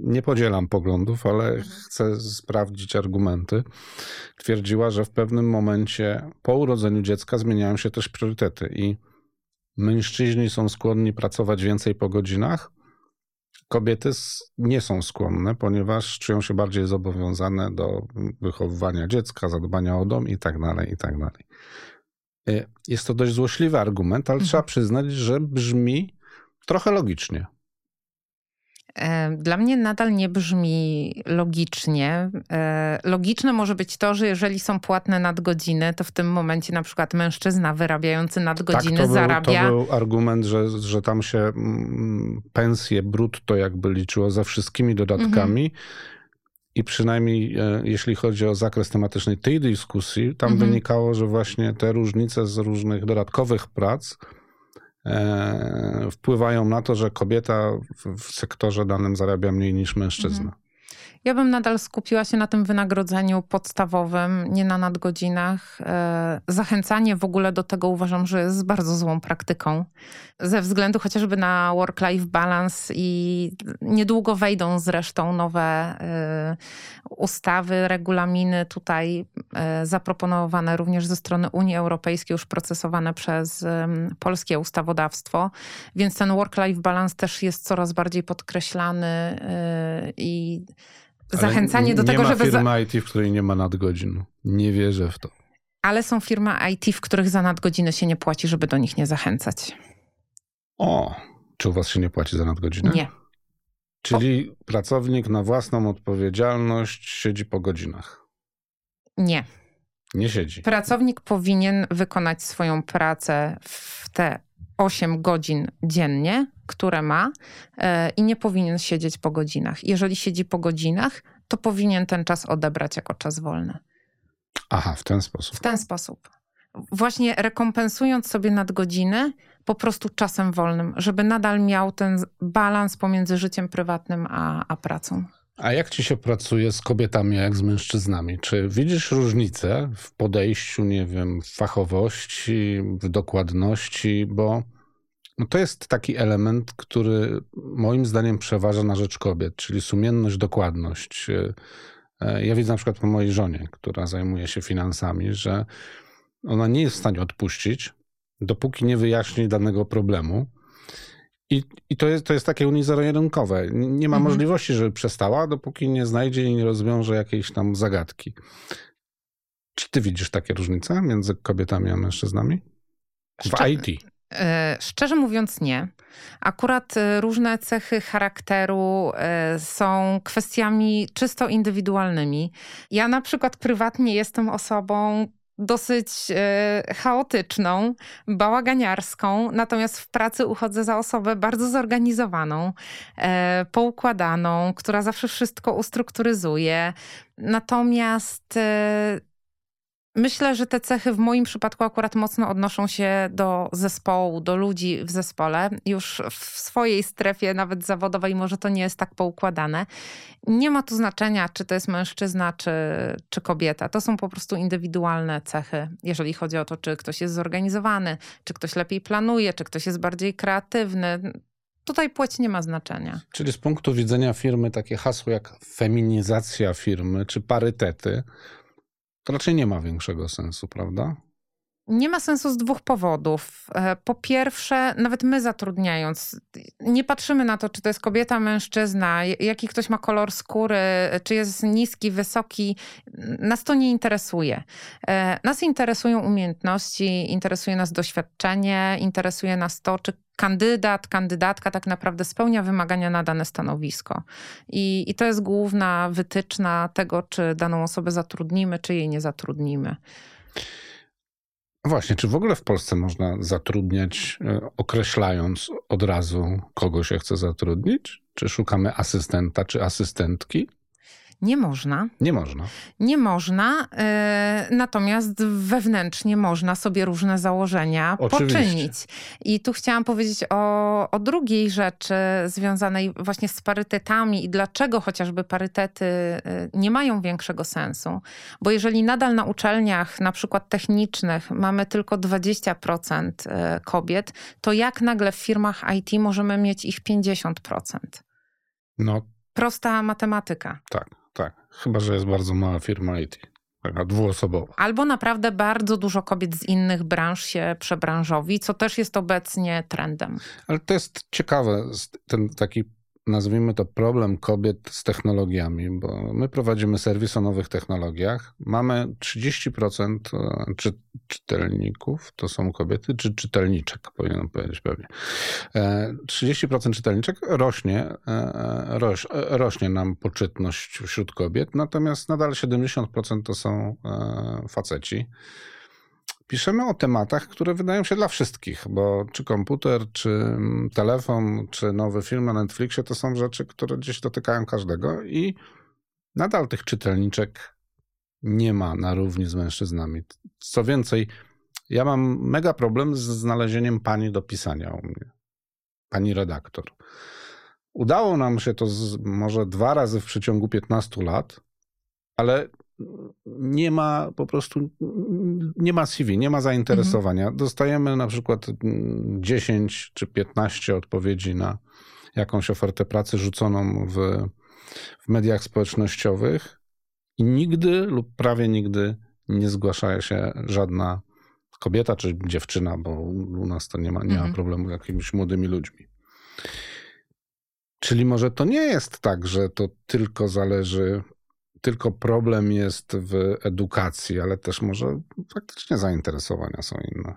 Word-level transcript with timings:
nie 0.02 0.22
podzielam 0.22 0.68
poglądów, 0.68 1.26
ale 1.26 1.62
chcę 1.86 2.20
sprawdzić 2.20 2.96
argumenty, 2.96 3.62
twierdziła, 4.38 4.90
że 4.90 5.04
w 5.04 5.10
pewnym 5.10 5.50
momencie 5.50 6.30
po 6.42 6.56
urodzeniu 6.56 7.02
dziecka 7.02 7.38
zmieniają 7.38 7.76
się 7.76 7.90
też 7.90 8.08
priorytety 8.08 8.72
i 8.76 8.96
mężczyźni 9.76 10.50
są 10.50 10.68
skłonni 10.68 11.12
pracować 11.12 11.62
więcej 11.62 11.94
po 11.94 12.08
godzinach, 12.08 12.70
kobiety 13.68 14.10
nie 14.58 14.80
są 14.80 15.02
skłonne, 15.02 15.54
ponieważ 15.54 16.18
czują 16.18 16.40
się 16.40 16.54
bardziej 16.54 16.86
zobowiązane 16.86 17.70
do 17.70 18.06
wychowywania 18.40 19.06
dziecka, 19.06 19.48
zadbania 19.48 19.98
o 19.98 20.04
dom 20.04 20.28
i 20.28 20.38
tak 20.38 20.60
dalej, 20.60 20.92
i 20.92 20.96
tak 20.96 21.18
dalej. 21.18 21.44
Y, 22.48 22.66
jest 22.88 23.06
to 23.06 23.14
dość 23.14 23.32
złośliwy 23.32 23.80
argument, 23.80 24.30
ale 24.30 24.34
mhm. 24.34 24.48
trzeba 24.48 24.62
przyznać, 24.62 25.12
że 25.12 25.40
brzmi 25.40 26.16
trochę 26.66 26.90
logicznie. 26.90 27.46
Dla 29.36 29.56
mnie 29.56 29.76
nadal 29.76 30.14
nie 30.14 30.28
brzmi 30.28 31.14
logicznie. 31.26 32.30
E, 32.52 32.98
logiczne 33.04 33.52
może 33.52 33.74
być 33.74 33.96
to, 33.96 34.14
że 34.14 34.26
jeżeli 34.26 34.60
są 34.60 34.80
płatne 34.80 35.20
nadgodziny, 35.20 35.94
to 35.94 36.04
w 36.04 36.10
tym 36.10 36.32
momencie 36.32 36.72
na 36.72 36.82
przykład 36.82 37.14
mężczyzna 37.14 37.74
wyrabiający 37.74 38.40
nadgodziny 38.40 38.96
tak, 38.96 39.06
to 39.06 39.12
zarabia. 39.12 39.68
Był, 39.68 39.80
to 39.80 39.86
był 39.86 39.96
argument, 39.96 40.44
że, 40.44 40.68
że 40.68 41.02
tam 41.02 41.22
się 41.22 41.38
mm, 41.38 42.42
pensje 42.52 43.02
brutto 43.02 43.56
jakby 43.56 43.92
liczyło 43.92 44.30
ze 44.30 44.44
wszystkimi 44.44 44.94
dodatkami. 44.94 45.64
Mhm. 45.64 45.82
I 46.74 46.84
przynajmniej 46.84 47.56
e, 47.56 47.82
jeśli 47.84 48.14
chodzi 48.14 48.46
o 48.46 48.54
zakres 48.54 48.90
tematyczny 48.90 49.36
tej 49.36 49.60
dyskusji, 49.60 50.34
tam 50.34 50.52
mhm. 50.52 50.70
wynikało, 50.70 51.14
że 51.14 51.26
właśnie 51.26 51.72
te 51.72 51.92
różnice 51.92 52.46
z 52.46 52.58
różnych 52.58 53.04
dodatkowych 53.04 53.66
prac 53.66 54.16
wpływają 56.10 56.64
na 56.64 56.82
to, 56.82 56.94
że 56.94 57.10
kobieta 57.10 57.70
w 58.18 58.22
sektorze 58.22 58.86
danym 58.86 59.16
zarabia 59.16 59.52
mniej 59.52 59.74
niż 59.74 59.96
mężczyzna. 59.96 60.44
Mhm. 60.44 60.63
Ja 61.24 61.34
bym 61.34 61.50
nadal 61.50 61.78
skupiła 61.78 62.24
się 62.24 62.36
na 62.36 62.46
tym 62.46 62.64
wynagrodzeniu 62.64 63.42
podstawowym, 63.42 64.44
nie 64.52 64.64
na 64.64 64.78
nadgodzinach. 64.78 65.80
E, 65.80 66.40
zachęcanie 66.48 67.16
w 67.16 67.24
ogóle 67.24 67.52
do 67.52 67.62
tego 67.62 67.88
uważam, 67.88 68.26
że 68.26 68.40
jest 68.40 68.66
bardzo 68.66 68.96
złą 68.96 69.20
praktyką. 69.20 69.84
Ze 70.40 70.62
względu 70.62 70.98
chociażby 70.98 71.36
na 71.36 71.72
work-life 71.74 72.26
balance 72.26 72.94
i 72.96 73.50
niedługo 73.80 74.36
wejdą 74.36 74.78
zresztą 74.78 75.32
nowe 75.32 75.60
e, 75.60 76.56
ustawy, 77.10 77.88
regulaminy 77.88 78.66
tutaj 78.66 79.26
e, 79.54 79.86
zaproponowane 79.86 80.76
również 80.76 81.06
ze 81.06 81.16
strony 81.16 81.50
Unii 81.50 81.76
Europejskiej, 81.76 82.34
już 82.34 82.46
procesowane 82.46 83.14
przez 83.14 83.64
polskie 84.18 84.58
ustawodawstwo. 84.58 85.50
Więc 85.96 86.18
ten 86.18 86.28
work-life 86.28 86.80
balance 86.80 87.14
też 87.14 87.42
jest 87.42 87.64
coraz 87.64 87.92
bardziej 87.92 88.22
podkreślany 88.22 89.40
i 90.16 90.60
zachęcanie 91.36 91.94
do 91.94 92.04
tego, 92.04 92.24
żeby... 92.24 92.44
Nie 92.44 92.50
ma 92.50 92.56
firmy 92.56 92.82
IT, 92.82 93.04
w 93.04 93.04
której 93.04 93.32
nie 93.32 93.42
ma 93.42 93.54
nadgodzin. 93.54 94.24
Nie 94.44 94.72
wierzę 94.72 95.10
w 95.10 95.18
to. 95.18 95.28
Ale 95.82 96.02
są 96.02 96.20
firmy 96.20 96.50
IT, 96.72 96.96
w 96.96 97.00
których 97.00 97.28
za 97.28 97.42
nadgodziny 97.42 97.92
się 97.92 98.06
nie 98.06 98.16
płaci, 98.16 98.48
żeby 98.48 98.66
do 98.66 98.78
nich 98.78 98.96
nie 98.96 99.06
zachęcać. 99.06 99.76
O, 100.78 101.14
czy 101.56 101.68
u 101.68 101.72
was 101.72 101.88
się 101.88 102.00
nie 102.00 102.10
płaci 102.10 102.36
za 102.36 102.44
nadgodziny? 102.44 102.90
Nie. 102.94 103.08
Czyli 104.02 104.50
o. 104.50 104.64
pracownik 104.64 105.28
na 105.28 105.42
własną 105.42 105.88
odpowiedzialność 105.88 107.08
siedzi 107.08 107.44
po 107.44 107.60
godzinach? 107.60 108.26
Nie. 109.16 109.44
Nie 110.14 110.28
siedzi. 110.28 110.62
Pracownik 110.62 111.20
powinien 111.20 111.86
wykonać 111.90 112.42
swoją 112.42 112.82
pracę 112.82 113.56
w 113.62 114.08
te 114.12 114.40
8 114.78 115.22
godzin 115.22 115.68
dziennie, 115.82 116.46
które 116.66 117.02
ma 117.02 117.32
e, 117.78 118.10
i 118.10 118.22
nie 118.22 118.36
powinien 118.36 118.78
siedzieć 118.78 119.18
po 119.18 119.30
godzinach. 119.30 119.84
Jeżeli 119.84 120.16
siedzi 120.16 120.44
po 120.44 120.58
godzinach, 120.58 121.22
to 121.48 121.56
powinien 121.56 122.06
ten 122.06 122.24
czas 122.24 122.46
odebrać 122.46 122.96
jako 122.96 123.14
czas 123.14 123.40
wolny. 123.40 123.78
Aha, 124.70 124.94
w 124.94 125.04
ten 125.04 125.22
sposób. 125.22 125.56
W 125.56 125.60
ten 125.60 125.78
sposób. 125.78 126.30
Właśnie 126.92 127.34
rekompensując 127.34 128.30
sobie 128.30 128.50
nadgodziny 128.50 129.32
po 129.64 129.74
prostu 129.74 130.08
czasem 130.08 130.52
wolnym, 130.52 130.94
żeby 130.96 131.24
nadal 131.24 131.60
miał 131.60 131.92
ten 131.92 132.24
balans 132.40 132.96
pomiędzy 132.96 133.36
życiem 133.38 133.68
prywatnym 133.68 134.26
a, 134.30 134.64
a 134.68 134.76
pracą. 134.76 135.24
A 135.56 135.72
jak 135.72 135.90
ci 135.90 136.04
się 136.04 136.16
pracuje 136.16 136.72
z 136.72 136.80
kobietami, 136.80 137.36
jak 137.36 137.56
z 137.56 137.62
mężczyznami? 137.62 138.38
Czy 138.38 138.68
widzisz 138.68 139.10
różnicę 139.10 139.90
w 139.96 140.14
podejściu, 140.14 140.84
nie 140.84 141.06
wiem, 141.06 141.42
w 141.42 141.48
fachowości, 141.48 142.80
w 143.02 143.08
dokładności? 143.08 144.26
Bo 144.26 144.62
no 145.38 145.46
to 145.46 145.58
jest 145.58 145.88
taki 145.88 146.16
element, 146.16 146.72
który 146.76 147.40
moim 147.56 148.06
zdaniem 148.06 148.38
przeważa 148.38 148.84
na 148.84 148.96
rzecz 148.96 149.18
kobiet, 149.18 149.56
czyli 149.56 149.80
sumienność, 149.80 150.36
dokładność. 150.36 151.30
E, 152.20 152.46
ja 152.46 152.54
widzę 152.54 152.72
na 152.72 152.76
przykład 152.76 152.98
po 152.98 153.06
mojej 153.06 153.32
żonie, 153.32 153.68
która 153.70 154.06
zajmuje 154.06 154.46
się 154.48 154.62
finansami, 154.62 155.34
że 155.34 155.64
ona 156.46 156.66
nie 156.66 156.82
jest 156.82 156.96
w 156.96 156.98
stanie 156.98 157.20
odpuścić, 157.20 157.94
dopóki 158.40 158.84
nie 158.84 158.96
wyjaśni 158.96 159.48
danego 159.48 159.84
problemu. 159.84 160.46
I, 161.50 161.62
i 161.90 161.96
to, 161.96 162.08
jest, 162.08 162.26
to 162.26 162.32
jest 162.32 162.46
takie 162.46 162.68
unizerojedynkowe. 162.68 163.66
Nie 163.72 164.08
ma 164.08 164.16
mhm. 164.16 164.22
możliwości, 164.22 164.74
żeby 164.74 164.92
przestała, 164.92 165.46
dopóki 165.46 165.88
nie 165.88 166.06
znajdzie 166.06 166.44
i 166.44 166.54
nie 166.54 166.64
rozwiąże 166.64 167.14
jakiejś 167.14 167.52
tam 167.52 167.76
zagadki. 167.76 168.34
Czy 169.74 169.90
ty 169.90 170.00
widzisz 170.00 170.30
takie 170.30 170.54
różnice 170.54 171.02
między 171.02 171.34
kobietami 171.34 171.90
a 171.90 171.96
mężczyznami? 171.96 172.60
W 173.42 173.46
Szczer 173.46 173.70
IT. 173.70 174.00
E, 174.32 174.76
szczerze 174.80 175.16
mówiąc, 175.16 175.60
nie. 175.60 175.88
Akurat 176.40 176.96
e, 176.96 177.20
różne 177.20 177.58
cechy 177.58 178.00
charakteru 178.00 179.12
e, 179.14 179.56
są 179.58 180.20
kwestiami 180.24 181.08
czysto 181.14 181.48
indywidualnymi. 181.48 182.52
Ja 182.90 183.08
na 183.08 183.20
przykład 183.20 183.56
prywatnie 183.56 184.14
jestem 184.14 184.48
osobą 184.48 185.26
dosyć 185.58 186.08
chaotyczną, 186.96 187.94
bałaganiarską, 188.28 189.52
natomiast 189.52 190.00
w 190.00 190.08
pracy 190.08 190.46
uchodzę 190.46 190.84
za 190.84 190.98
osobę 190.98 191.36
bardzo 191.36 191.68
zorganizowaną, 191.68 192.72
poukładaną, 193.72 194.74
która 194.74 195.02
zawsze 195.02 195.28
wszystko 195.28 195.72
ustrukturyzuje. 195.72 196.92
Natomiast 197.38 198.58
Myślę, 200.16 200.54
że 200.54 200.66
te 200.66 200.80
cechy 200.80 201.12
w 201.12 201.18
moim 201.18 201.44
przypadku 201.44 201.84
akurat 201.84 202.14
mocno 202.14 202.48
odnoszą 202.48 202.86
się 202.86 203.28
do 203.32 203.68
zespołu, 203.72 204.40
do 204.40 204.56
ludzi 204.56 205.04
w 205.04 205.10
zespole. 205.10 205.70
Już 205.86 206.22
w 206.30 206.58
swojej 206.58 207.02
strefie, 207.02 207.54
nawet 207.54 207.84
zawodowej, 207.84 208.34
może 208.34 208.58
to 208.58 208.68
nie 208.68 208.82
jest 208.82 208.96
tak 208.96 209.14
poukładane. 209.14 209.86
Nie 210.46 210.70
ma 210.70 210.82
tu 210.82 210.96
znaczenia, 210.96 211.48
czy 211.48 211.64
to 211.64 211.74
jest 211.74 211.88
mężczyzna, 211.88 212.52
czy, 212.52 212.70
czy 213.28 213.40
kobieta. 213.40 213.88
To 213.88 214.00
są 214.00 214.16
po 214.16 214.28
prostu 214.28 214.56
indywidualne 214.56 215.40
cechy, 215.40 215.88
jeżeli 216.02 216.32
chodzi 216.32 216.56
o 216.56 216.64
to, 216.64 216.76
czy 216.76 216.96
ktoś 216.96 217.20
jest 217.20 217.34
zorganizowany, 217.34 218.16
czy 218.44 218.54
ktoś 218.54 218.76
lepiej 218.76 219.00
planuje, 219.00 219.52
czy 219.52 219.64
ktoś 219.64 219.86
jest 219.86 220.00
bardziej 220.00 220.34
kreatywny. 220.34 221.32
Tutaj 221.84 222.10
płeć 222.10 222.38
nie 222.38 222.48
ma 222.48 222.62
znaczenia. 222.62 223.20
Czyli 223.32 223.52
z 223.52 223.58
punktu 223.58 223.94
widzenia 223.94 224.32
firmy 224.32 224.70
takie 224.70 224.96
hasło 224.96 225.32
jak 225.32 225.54
feminizacja 225.64 226.74
firmy 226.74 227.26
czy 227.26 227.40
parytety 227.40 228.22
to 229.24 229.32
raczej 229.32 229.54
nie 229.54 229.66
ma 229.66 229.80
większego 229.80 230.28
sensu, 230.28 230.68
prawda? 230.68 231.16
Nie 231.86 232.08
ma 232.08 232.20
sensu 232.20 232.50
z 232.50 232.56
dwóch 232.56 232.80
powodów. 232.80 233.66
E, 233.74 233.96
po 233.96 234.14
pierwsze, 234.14 234.94
nawet 234.94 235.22
my 235.22 235.40
zatrudniając, 235.40 236.40
nie 236.80 237.04
patrzymy 237.04 237.44
na 237.44 237.56
to, 237.56 237.68
czy 237.68 237.82
to 237.82 237.88
jest 237.88 238.00
kobieta, 238.00 238.40
mężczyzna, 238.40 239.24
jaki 239.24 239.68
ktoś 239.68 239.90
ma 239.90 239.98
kolor 239.98 240.32
skóry, 240.32 240.76
czy 241.24 241.34
jest 241.34 241.62
niski, 241.62 242.10
wysoki. 242.10 242.76
Nas 243.38 243.64
to 243.64 243.74
nie 243.74 243.90
interesuje. 243.90 244.62
E, 245.08 245.40
nas 245.44 245.62
interesują 245.62 246.20
umiejętności, 246.20 247.32
interesuje 247.32 247.76
nas 247.76 247.92
doświadczenie, 247.92 248.96
interesuje 249.00 249.56
nas 249.56 249.80
to, 249.80 249.98
czy 249.98 250.12
kandydat, 250.36 251.08
kandydatka 251.08 251.70
tak 251.70 251.86
naprawdę 251.86 252.24
spełnia 252.24 252.62
wymagania 252.62 253.10
na 253.10 253.22
dane 253.22 253.44
stanowisko. 253.44 254.22
I, 254.68 255.04
I 255.10 255.14
to 255.14 255.24
jest 255.24 255.42
główna 255.42 256.08
wytyczna 256.12 256.88
tego, 256.94 257.22
czy 257.22 257.54
daną 257.54 257.82
osobę 257.82 258.10
zatrudnimy, 258.10 258.78
czy 258.78 258.94
jej 258.94 259.08
nie 259.08 259.20
zatrudnimy. 259.20 259.96
Właśnie, 261.84 262.16
czy 262.16 262.28
w 262.28 262.34
ogóle 262.34 262.56
w 262.56 262.62
Polsce 262.62 262.96
można 262.96 263.36
zatrudniać, 263.40 264.38
e, 264.40 264.60
określając 264.76 265.70
od 265.88 266.02
razu, 266.02 266.60
kogo 266.74 267.04
się 267.04 267.18
chce 267.18 267.36
zatrudnić? 267.36 268.22
Czy 268.34 268.48
szukamy 268.48 268.94
asystenta 268.94 269.64
czy 269.64 269.82
asystentki? 269.82 270.68
Nie 271.44 271.56
można. 271.56 272.08
Nie 272.20 272.32
można. 272.32 272.64
Nie 273.00 273.18
można, 273.18 273.88
e, 273.92 274.68
natomiast 274.70 275.44
wewnętrznie 275.44 276.36
można 276.36 276.74
sobie 276.74 277.04
różne 277.04 277.38
założenia 277.38 278.16
Oczywiście. 278.20 278.58
poczynić. 278.58 278.92
I 279.44 279.60
tu 279.60 279.72
chciałam 279.72 280.04
powiedzieć 280.04 280.44
o, 280.50 281.10
o 281.10 281.18
drugiej 281.18 281.70
rzeczy 281.70 282.14
związanej 282.46 283.12
właśnie 283.16 283.48
z 283.48 283.60
parytetami 283.60 284.44
i 284.44 284.48
dlaczego 284.48 285.00
chociażby 285.00 285.44
parytety 285.44 286.04
e, 286.04 286.40
nie 286.74 286.90
mają 286.90 287.20
większego 287.20 287.64
sensu. 287.64 288.20
Bo 288.62 288.70
jeżeli 288.70 289.02
nadal 289.02 289.34
na 289.34 289.44
uczelniach, 289.44 290.20
na 290.20 290.32
przykład 290.32 290.68
technicznych, 290.68 291.50
mamy 291.50 291.86
tylko 291.86 292.18
20% 292.18 293.30
e, 293.46 293.80
kobiet, 293.84 294.32
to 294.60 294.72
jak 294.72 295.00
nagle 295.00 295.32
w 295.32 295.36
firmach 295.36 295.84
IT 295.94 296.20
możemy 296.20 296.58
mieć 296.58 296.84
ich 296.84 297.00
50%? 297.00 297.98
No. 298.98 299.22
Prosta 299.52 300.02
matematyka. 300.02 300.78
Tak. 300.90 301.23
Tak, 301.34 301.66
chyba 301.70 302.00
że 302.00 302.14
jest 302.14 302.26
bardzo 302.26 302.54
mała 302.54 302.80
firma 302.80 303.20
IT. 303.20 303.38
Taka 303.82 304.04
dwuosobowa. 304.04 304.74
Albo 304.76 305.04
naprawdę 305.04 305.52
bardzo 305.52 305.96
dużo 305.96 306.22
kobiet 306.22 306.56
z 306.56 306.62
innych 306.62 307.02
branż 307.02 307.44
się 307.44 307.76
przebranżowi, 307.78 308.60
co 308.60 308.74
też 308.74 308.98
jest 308.98 309.16
obecnie 309.16 309.84
trendem. 309.88 310.38
Ale 310.68 310.78
to 310.78 310.94
jest 310.94 311.20
ciekawe, 311.30 311.84
ten 312.26 312.48
taki 312.48 312.84
nazwijmy 313.26 313.74
to 313.74 313.84
problem 313.84 314.38
kobiet 314.38 314.78
z 314.90 315.04
technologiami, 315.04 315.90
bo 315.90 316.32
my 316.32 316.48
prowadzimy 316.48 316.98
serwis 316.98 317.36
o 317.36 317.40
nowych 317.40 317.68
technologiach. 317.68 318.54
Mamy 318.58 319.06
30% 319.20 320.18
e, 320.32 320.74
czy, 320.76 320.92
czytelników, 321.26 322.32
to 322.36 322.48
są 322.48 322.72
kobiety, 322.72 323.14
czy 323.14 323.34
czytelniczek, 323.34 324.10
powinienem 324.16 324.48
powiedzieć 324.48 324.80
pewnie. 324.80 325.06
30% 326.26 326.88
e, 326.88 326.90
czytelniczek 326.90 327.38
rośnie, 327.42 328.14
e, 328.26 328.98
roś, 328.98 329.26
rośnie 329.30 329.88
nam 329.88 330.16
poczytność 330.16 330.98
wśród 330.98 331.32
kobiet, 331.32 331.74
natomiast 331.74 332.28
nadal 332.28 332.50
70% 332.50 333.42
to 333.42 333.54
są 333.54 333.96
faceci 334.68 335.26
piszemy 336.46 336.86
o 336.86 336.94
tematach, 336.94 337.48
które 337.48 337.74
wydają 337.74 338.04
się 338.04 338.16
dla 338.16 338.28
wszystkich, 338.28 338.84
bo 338.90 339.26
czy 339.32 339.44
komputer, 339.44 340.12
czy 340.12 340.30
mm, 340.30 340.90
telefon, 340.94 341.68
czy 341.70 341.92
nowy 341.92 342.22
film 342.22 342.44
na 342.44 342.52
Netflixie 342.52 343.04
to 343.04 343.14
są 343.14 343.36
rzeczy, 343.36 343.66
które 343.66 343.98
gdzieś 343.98 344.20
dotykają 344.20 344.66
każdego 344.66 345.22
i 345.22 345.54
nadal 346.36 346.68
tych 346.68 346.84
czytelniczek 346.84 347.76
nie 348.42 348.74
ma 348.74 348.94
na 348.94 349.14
równi 349.14 349.46
z 349.46 349.54
mężczyznami. 349.54 350.22
Co 350.58 350.84
więcej, 350.84 351.28
ja 351.90 352.04
mam 352.04 352.38
mega 352.40 352.74
problem 352.74 353.16
z 353.16 353.20
znalezieniem 353.20 354.00
pani 354.00 354.32
do 354.32 354.42
pisania 354.42 354.90
u 354.90 355.06
mnie. 355.06 355.30
Pani 356.08 356.34
redaktor. 356.34 356.84
Udało 357.92 358.36
nam 358.36 358.58
się 358.58 358.74
to 358.74 358.86
z, 358.86 359.18
może 359.24 359.66
dwa 359.66 359.94
razy 359.94 360.20
w 360.20 360.24
przeciągu 360.24 360.68
15 360.68 361.22
lat, 361.22 361.60
ale 362.36 362.68
nie 363.46 363.90
ma 363.90 364.32
po 364.36 364.46
prostu, 364.46 364.90
nie 365.76 365.92
ma 365.92 366.06
CV, 366.06 366.38
nie 366.38 366.50
ma 366.50 366.60
zainteresowania. 366.60 367.42
Mhm. 367.42 367.56
Dostajemy 367.56 368.16
na 368.16 368.26
przykład 368.26 368.66
10 369.40 370.10
czy 370.14 370.26
15 370.26 370.96
odpowiedzi 370.96 371.54
na 371.54 371.78
jakąś 372.36 372.70
ofertę 372.70 373.04
pracy 373.04 373.38
rzuconą 373.38 374.06
w, 374.06 374.16
w 375.20 375.28
mediach 375.28 375.62
społecznościowych 375.62 376.80
i 377.38 377.44
nigdy 377.44 378.06
lub 378.06 378.36
prawie 378.36 378.68
nigdy 378.68 379.16
nie 379.48 379.70
zgłasza 379.70 380.20
się 380.20 380.52
żadna 380.66 381.20
kobieta 381.80 382.16
czy 382.16 382.38
dziewczyna, 382.46 382.98
bo 382.98 383.10
u 383.60 383.66
nas 383.66 383.88
to 383.88 383.98
nie 383.98 384.12
ma, 384.12 384.20
nie 384.20 384.32
mhm. 384.32 384.48
ma 384.48 384.54
problemu 384.54 384.88
z 384.88 384.90
jakimiś 384.90 385.32
młodymi 385.32 385.66
ludźmi. 385.66 386.06
Czyli 387.98 388.24
może 388.24 388.50
to 388.50 388.64
nie 388.64 388.82
jest 388.82 389.18
tak, 389.18 389.46
że 389.46 389.68
to 389.68 389.88
tylko 390.06 390.48
zależy 390.48 391.22
tylko 391.84 392.10
problem 392.10 392.72
jest 392.72 393.16
w 393.16 393.56
edukacji, 393.62 394.40
ale 394.40 394.56
też 394.56 394.82
może 394.82 395.20
faktycznie 395.54 395.98
zainteresowania 395.98 396.82
są 396.82 396.96
inne. 397.14 397.36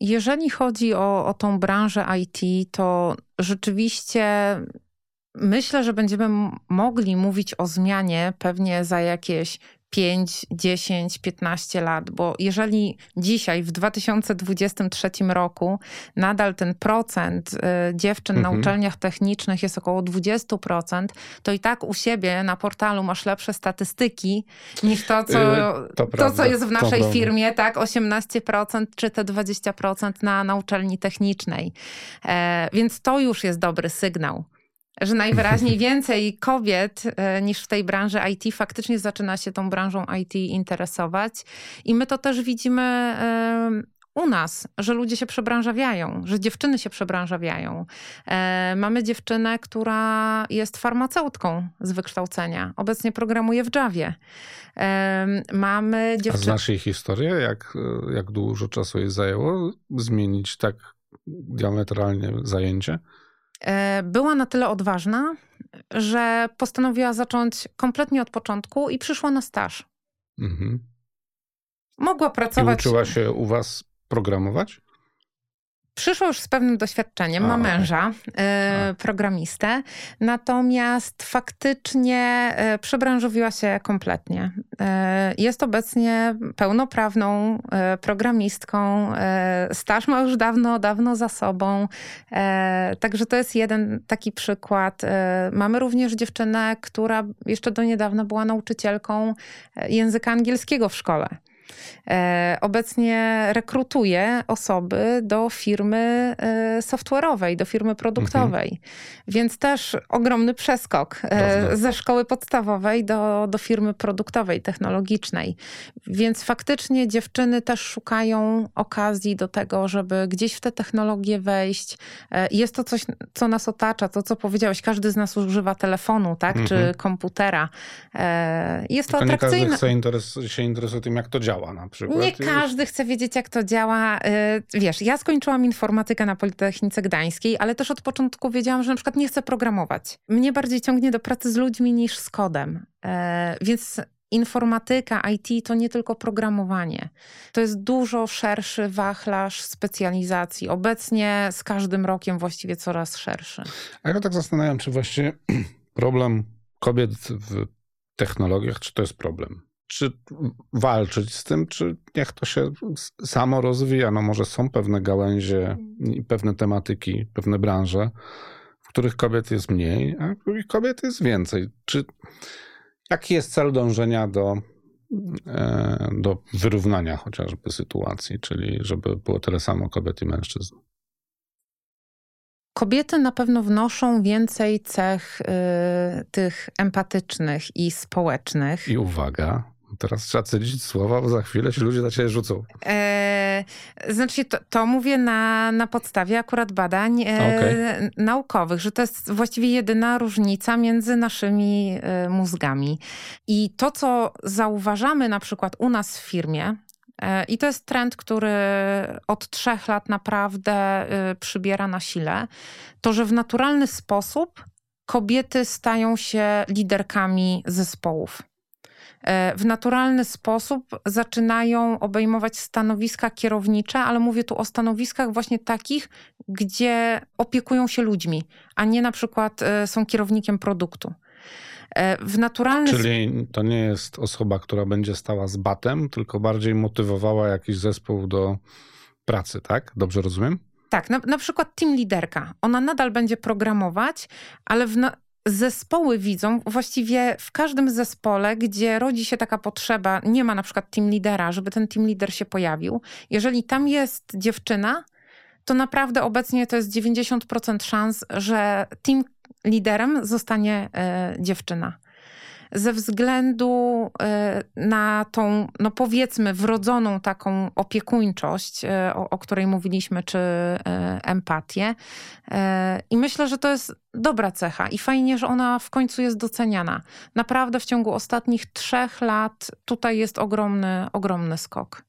Jeżeli 0.00 0.50
chodzi 0.50 0.94
o, 0.94 1.26
o 1.26 1.34
tą 1.34 1.60
branżę 1.60 2.06
IT, 2.18 2.70
to 2.70 3.16
rzeczywiście 3.38 4.56
myślę, 5.34 5.84
że 5.84 5.92
będziemy 5.92 6.50
mogli 6.68 7.16
mówić 7.16 7.54
o 7.58 7.66
zmianie 7.66 8.32
pewnie 8.38 8.84
za 8.84 9.00
jakieś 9.00 9.58
5, 9.90 10.46
10, 10.50 11.18
15 11.18 11.80
lat, 11.80 12.10
bo 12.10 12.34
jeżeli 12.38 12.98
dzisiaj 13.16 13.62
w 13.62 13.72
2023 13.72 15.10
roku 15.28 15.78
nadal 16.16 16.54
ten 16.54 16.74
procent 16.74 17.54
y, 17.54 17.58
dziewczyn 17.94 18.36
mhm. 18.36 18.54
na 18.54 18.60
uczelniach 18.60 18.96
technicznych 18.96 19.62
jest 19.62 19.78
około 19.78 20.02
20%, 20.02 21.06
to 21.42 21.52
i 21.52 21.60
tak 21.60 21.84
u 21.84 21.94
siebie 21.94 22.42
na 22.42 22.56
portalu 22.56 23.02
masz 23.02 23.26
lepsze 23.26 23.52
statystyki 23.52 24.44
niż 24.82 25.06
to, 25.06 25.24
co, 25.24 25.38
yy, 25.38 25.88
to, 25.96 26.06
to 26.06 26.30
co 26.30 26.44
jest 26.44 26.64
w 26.64 26.70
naszej 26.70 27.12
firmie, 27.12 27.52
tak? 27.52 27.76
18% 27.76 28.86
czy 28.96 29.10
te 29.10 29.24
20% 29.24 30.12
na, 30.22 30.44
na 30.44 30.54
uczelni 30.54 30.98
technicznej. 30.98 31.72
E, 32.24 32.68
więc 32.72 33.00
to 33.00 33.20
już 33.20 33.44
jest 33.44 33.58
dobry 33.58 33.88
sygnał 33.88 34.44
że 35.00 35.14
najwyraźniej 35.14 35.78
więcej 35.88 36.38
kobiet 36.38 37.02
e, 37.16 37.42
niż 37.42 37.62
w 37.62 37.66
tej 37.66 37.84
branży 37.84 38.18
IT 38.30 38.54
faktycznie 38.54 38.98
zaczyna 38.98 39.36
się 39.36 39.52
tą 39.52 39.70
branżą 39.70 40.04
IT 40.20 40.34
interesować. 40.34 41.32
I 41.84 41.94
my 41.94 42.06
to 42.06 42.18
też 42.18 42.42
widzimy 42.42 42.82
e, 42.82 43.82
u 44.14 44.26
nas, 44.26 44.68
że 44.78 44.94
ludzie 44.94 45.16
się 45.16 45.26
przebranżawiają, 45.26 46.22
że 46.24 46.40
dziewczyny 46.40 46.78
się 46.78 46.90
przebranżawiają. 46.90 47.86
E, 48.26 48.74
mamy 48.76 49.02
dziewczynę, 49.02 49.58
która 49.58 50.44
jest 50.50 50.76
farmaceutką 50.76 51.68
z 51.80 51.92
wykształcenia. 51.92 52.72
Obecnie 52.76 53.12
programuje 53.12 53.64
w 53.64 53.74
Javie. 53.74 54.14
mamy 55.52 56.16
dziewczynę... 56.20 56.42
A 56.42 56.44
znasz 56.44 56.68
jej 56.68 56.78
historię? 56.78 57.30
Jak, 57.30 57.76
jak 58.14 58.30
dużo 58.30 58.68
czasu 58.68 58.98
jej 58.98 59.10
zajęło 59.10 59.72
zmienić 59.90 60.56
tak 60.56 60.76
diametralnie 61.26 62.32
zajęcie? 62.42 62.98
E, 63.60 64.02
była 64.02 64.34
na 64.34 64.46
tyle 64.46 64.68
odważna, 64.68 65.36
że 65.90 66.48
postanowiła 66.56 67.12
zacząć 67.12 67.68
kompletnie 67.76 68.22
od 68.22 68.30
początku 68.30 68.90
i 68.90 68.98
przyszła 68.98 69.30
na 69.30 69.42
staż. 69.42 69.84
Mhm. 70.38 70.78
Mogła 71.98 72.30
pracować. 72.30 72.78
I 72.78 72.88
uczyła 72.88 73.04
się 73.04 73.32
u 73.32 73.46
was 73.46 73.84
programować? 74.08 74.80
Przyszła 75.96 76.26
już 76.26 76.40
z 76.40 76.48
pewnym 76.48 76.78
doświadczeniem, 76.78 77.46
ma 77.46 77.56
męża, 77.56 78.12
y, 78.90 78.94
programistę, 78.94 79.82
natomiast 80.20 81.22
faktycznie 81.22 82.54
y, 82.74 82.78
przebranżowiła 82.78 83.50
się 83.50 83.80
kompletnie. 83.82 84.50
Y, 84.56 84.84
jest 85.38 85.62
obecnie 85.62 86.34
pełnoprawną 86.56 87.58
programistką, 88.00 89.12
staż 89.72 90.08
ma 90.08 90.20
już 90.20 90.36
dawno, 90.36 90.78
dawno 90.78 91.16
za 91.16 91.28
sobą, 91.28 91.88
także 93.00 93.26
to 93.26 93.36
jest 93.36 93.54
jeden 93.54 94.00
taki 94.06 94.32
przykład. 94.32 95.02
Mamy 95.52 95.78
również 95.78 96.12
dziewczynę, 96.12 96.76
która 96.80 97.24
jeszcze 97.46 97.70
do 97.70 97.82
niedawna 97.82 98.24
była 98.24 98.44
nauczycielką 98.44 99.34
języka 99.88 100.32
angielskiego 100.32 100.88
w 100.88 100.96
szkole. 100.96 101.28
E, 102.10 102.58
obecnie 102.60 103.48
rekrutuje 103.52 104.42
osoby 104.46 105.20
do 105.22 105.50
firmy 105.50 106.34
e, 106.38 106.78
software'owej, 106.82 107.56
do 107.56 107.64
firmy 107.64 107.94
produktowej. 107.94 108.68
Mhm. 108.68 108.90
Więc 109.28 109.58
też 109.58 109.96
ogromny 110.08 110.54
przeskok 110.54 111.20
e, 111.22 111.76
ze 111.76 111.92
szkoły 111.92 112.24
podstawowej 112.24 113.04
do, 113.04 113.46
do 113.50 113.58
firmy 113.58 113.94
produktowej, 113.94 114.62
technologicznej. 114.62 115.56
Więc 116.06 116.44
faktycznie 116.44 117.08
dziewczyny 117.08 117.62
też 117.62 117.80
szukają 117.80 118.68
okazji 118.74 119.36
do 119.36 119.48
tego, 119.48 119.88
żeby 119.88 120.26
gdzieś 120.28 120.54
w 120.54 120.60
te 120.60 120.72
technologie 120.72 121.40
wejść. 121.40 121.98
Jest 122.50 122.74
to 122.74 122.84
coś, 122.84 123.04
co 123.34 123.48
nas 123.48 123.68
otacza, 123.68 124.08
to 124.08 124.22
co 124.22 124.36
powiedziałeś, 124.36 124.82
każdy 124.82 125.10
z 125.10 125.16
nas 125.16 125.36
używa 125.36 125.74
telefonu, 125.74 126.36
tak, 126.38 126.56
mhm. 126.56 126.68
czy 126.68 126.98
komputera. 126.98 127.68
Jest 128.90 129.10
to 129.10 129.18
Tylko 129.18 129.34
atrakcyjne. 129.34 129.64
Nie 129.64 129.70
każdy 129.70 129.76
chce 129.76 129.92
interes 129.92 130.38
się 130.46 130.62
interesuje 130.62 131.00
tym, 131.00 131.16
jak 131.16 131.28
to 131.28 131.40
działa 131.40 131.55
na 131.74 131.88
przykład. 131.88 132.18
Nie 132.18 132.32
każdy 132.32 132.86
chce 132.86 133.04
wiedzieć, 133.04 133.36
jak 133.36 133.48
to 133.48 133.64
działa. 133.64 134.18
Y, 134.18 134.62
wiesz, 134.74 135.02
ja 135.02 135.18
skończyłam 135.18 135.64
informatykę 135.64 136.26
na 136.26 136.36
Politechnice 136.36 137.02
Gdańskiej, 137.02 137.56
ale 137.58 137.74
też 137.74 137.90
od 137.90 138.00
początku 138.00 138.50
wiedziałam, 138.50 138.82
że 138.82 138.90
na 138.90 138.96
przykład 138.96 139.16
nie 139.16 139.28
chcę 139.28 139.42
programować. 139.42 140.18
Mnie 140.28 140.52
bardziej 140.52 140.80
ciągnie 140.80 141.10
do 141.10 141.20
pracy 141.20 141.52
z 141.52 141.56
ludźmi 141.56 141.92
niż 141.92 142.18
z 142.18 142.30
kodem. 142.30 142.86
E, 143.04 143.56
więc 143.60 144.00
informatyka, 144.30 145.20
IT 145.20 145.66
to 145.66 145.74
nie 145.74 145.88
tylko 145.88 146.14
programowanie. 146.14 147.08
To 147.52 147.60
jest 147.60 147.82
dużo 147.82 148.26
szerszy 148.26 148.88
wachlarz 148.88 149.62
specjalizacji. 149.62 150.68
Obecnie 150.68 151.48
z 151.52 151.64
każdym 151.64 152.06
rokiem 152.06 152.38
właściwie 152.38 152.76
coraz 152.76 153.16
szerszy. 153.16 153.62
A 154.02 154.08
ja 154.08 154.20
tak 154.20 154.34
zastanawiam, 154.34 154.78
czy 154.78 154.90
właśnie 154.90 155.32
problem 155.94 156.44
kobiet 156.78 157.10
w 157.10 157.66
technologiach, 158.16 158.80
czy 158.80 158.94
to 158.94 159.02
jest 159.02 159.18
problem? 159.18 159.65
Czy 159.86 160.12
walczyć 160.72 161.34
z 161.34 161.44
tym, 161.44 161.66
czy 161.66 161.96
niech 162.16 162.32
to 162.32 162.46
się 162.46 162.72
samo 163.24 163.60
rozwija? 163.60 164.10
No 164.10 164.22
może 164.22 164.44
są 164.44 164.70
pewne 164.70 165.00
gałęzie 165.00 165.76
i 166.00 166.22
pewne 166.22 166.54
tematyki, 166.54 167.26
pewne 167.34 167.58
branże, 167.58 168.10
w 168.82 168.88
których 168.88 169.16
kobiet 169.16 169.50
jest 169.50 169.70
mniej, 169.70 170.16
a 170.20 170.34
w 170.34 170.38
których 170.38 170.66
kobiet 170.66 171.02
jest 171.02 171.22
więcej. 171.22 171.68
Czy 171.84 172.04
Jaki 173.10 173.34
jest 173.34 173.52
cel 173.52 173.72
dążenia 173.72 174.28
do, 174.28 174.54
e, 175.46 176.08
do 176.18 176.42
wyrównania 176.54 177.16
chociażby 177.16 177.70
sytuacji, 177.70 178.40
czyli 178.40 178.78
żeby 178.80 179.16
było 179.16 179.40
tyle 179.40 179.60
samo 179.60 179.88
kobiet 179.88 180.22
i 180.22 180.26
mężczyzn? 180.26 180.76
Kobiety 182.72 183.18
na 183.18 183.32
pewno 183.32 183.62
wnoszą 183.62 184.22
więcej 184.22 184.80
cech 184.80 185.40
y, 185.40 185.44
tych 186.30 186.68
empatycznych 186.78 187.76
i 187.76 187.90
społecznych. 187.90 188.88
I 188.88 188.98
uwaga, 188.98 189.72
Teraz 189.98 190.22
trzeba 190.22 190.42
cedzić 190.42 190.82
słowa, 190.82 191.20
bo 191.20 191.28
za 191.28 191.42
chwilę 191.42 191.72
się 191.72 191.84
ludzie 191.84 192.00
na 192.00 192.10
ciebie 192.10 192.28
rzucą. 192.28 192.62
E, 192.86 193.64
znaczy, 194.08 194.44
to, 194.44 194.58
to, 194.70 194.86
mówię 194.86 195.18
na, 195.18 195.72
na 195.72 195.86
podstawie 195.86 196.38
akurat 196.38 196.72
badań 196.72 197.22
e, 197.22 197.26
okay. 197.26 198.10
naukowych, 198.16 198.80
że 198.80 198.92
to 198.92 199.02
jest 199.02 199.32
właściwie 199.32 199.70
jedyna 199.70 200.18
różnica 200.18 200.76
między 200.76 201.16
naszymi 201.16 201.98
e, 202.02 202.28
mózgami. 202.28 202.98
I 203.46 203.70
to, 203.76 203.90
co 203.90 204.32
zauważamy 204.42 205.28
na 205.28 205.40
przykład 205.40 205.76
u 205.78 205.88
nas 205.88 206.18
w 206.18 206.22
firmie, 206.22 206.76
e, 207.22 207.44
i 207.44 207.58
to 207.58 207.66
jest 207.66 207.86
trend, 207.86 208.16
który 208.16 208.52
od 209.28 209.50
trzech 209.50 209.88
lat 209.88 210.08
naprawdę 210.08 210.72
e, 210.72 211.34
przybiera 211.34 211.88
na 211.88 212.00
sile, 212.00 212.46
to 213.00 213.12
że 213.12 213.24
w 213.24 213.32
naturalny 213.32 213.86
sposób 213.86 214.64
kobiety 215.06 215.64
stają 215.64 216.16
się 216.16 216.64
liderkami 216.68 217.62
zespołów. 217.66 218.42
E, 219.26 219.56
w 219.56 219.64
naturalny 219.64 220.24
sposób 220.24 221.00
zaczynają 221.06 221.98
obejmować 221.98 222.58
stanowiska 222.58 223.30
kierownicze, 223.30 223.98
ale 223.98 224.18
mówię 224.18 224.44
tu 224.44 224.58
o 224.58 224.64
stanowiskach 224.64 225.32
właśnie 225.32 225.58
takich, 225.58 226.08
gdzie 226.48 227.20
opiekują 227.38 227.86
się 227.86 228.02
ludźmi, 228.02 228.42
a 228.76 228.84
nie 228.84 229.02
na 229.02 229.12
przykład 229.12 229.62
e, 229.62 229.86
są 229.86 230.06
kierownikiem 230.06 230.58
produktu. 230.58 231.14
E, 231.94 232.24
w 232.24 232.38
naturalny 232.38 232.90
Czyli 232.90 233.46
to 233.52 233.62
nie 233.62 233.78
jest 233.78 234.18
osoba, 234.18 234.58
która 234.58 234.86
będzie 234.86 235.14
stała 235.14 235.46
z 235.46 235.56
batem, 235.56 236.08
tylko 236.08 236.40
bardziej 236.40 236.74
motywowała 236.74 237.48
jakiś 237.48 237.78
zespół 237.78 238.26
do 238.26 238.56
pracy, 239.24 239.60
tak? 239.60 239.92
Dobrze 239.96 240.22
rozumiem? 240.22 240.58
Tak, 240.88 241.10
na, 241.10 241.18
na 241.26 241.38
przykład 241.38 241.74
team 241.74 241.96
liderka. 241.96 242.52
Ona 242.62 242.80
nadal 242.80 243.10
będzie 243.10 243.36
programować, 243.36 244.28
ale 244.64 244.86
w, 244.86 244.96
zespoły 245.46 246.18
widzą, 246.18 246.60
właściwie 246.66 247.36
w 247.40 247.52
każdym 247.52 247.90
zespole, 247.90 248.56
gdzie 248.56 248.98
rodzi 248.98 249.24
się 249.24 249.36
taka 249.36 249.58
potrzeba, 249.58 250.20
nie 250.24 250.44
ma 250.44 250.54
na 250.54 250.62
przykład 250.62 250.90
team 250.90 251.10
lidera, 251.10 251.52
żeby 251.52 251.70
ten 251.70 251.88
team 251.88 252.06
lider 252.06 252.34
się 252.34 252.44
pojawił. 252.44 253.00
Jeżeli 253.30 253.64
tam 253.64 253.88
jest 253.88 254.32
dziewczyna, 254.34 255.04
to 255.64 255.74
naprawdę 255.74 256.22
obecnie 256.22 256.66
to 256.66 256.76
jest 256.76 256.90
90% 256.90 257.82
szans, 257.82 258.24
że 258.30 258.86
team 259.02 259.24
liderem 259.64 260.26
zostanie 260.26 260.88
e, 260.94 261.36
dziewczyna 261.38 261.98
ze 262.72 262.92
względu 262.92 264.10
e, 264.22 264.62
na 264.76 265.26
tą, 265.30 265.68
no 265.80 265.90
powiedzmy, 265.90 266.54
wrodzoną 266.54 267.20
taką 267.20 267.70
opiekuńczość, 267.74 268.84
e, 268.84 269.12
o, 269.14 269.30
o 269.30 269.38
której 269.38 269.66
mówiliśmy, 269.66 270.22
czy 270.22 270.38
e, 270.38 270.78
empatię. 271.24 271.94
I 273.10 273.16
myślę, 273.16 273.48
że 273.48 273.58
to 273.58 273.70
jest 273.70 273.94
dobra 274.14 274.50
cecha 274.50 274.88
i 274.88 274.98
fajnie, 274.98 275.38
że 275.38 275.46
ona 275.46 275.78
w 275.78 275.90
końcu 275.90 276.22
jest 276.22 276.36
doceniana. 276.36 277.00
Naprawdę 277.34 277.80
w 277.80 277.84
ciągu 277.84 278.12
ostatnich 278.12 278.66
trzech 278.66 279.20
lat 279.20 279.70
tutaj 279.84 280.18
jest 280.18 280.38
ogromny, 280.38 281.06
ogromny 281.12 281.58
skok. 281.58 282.02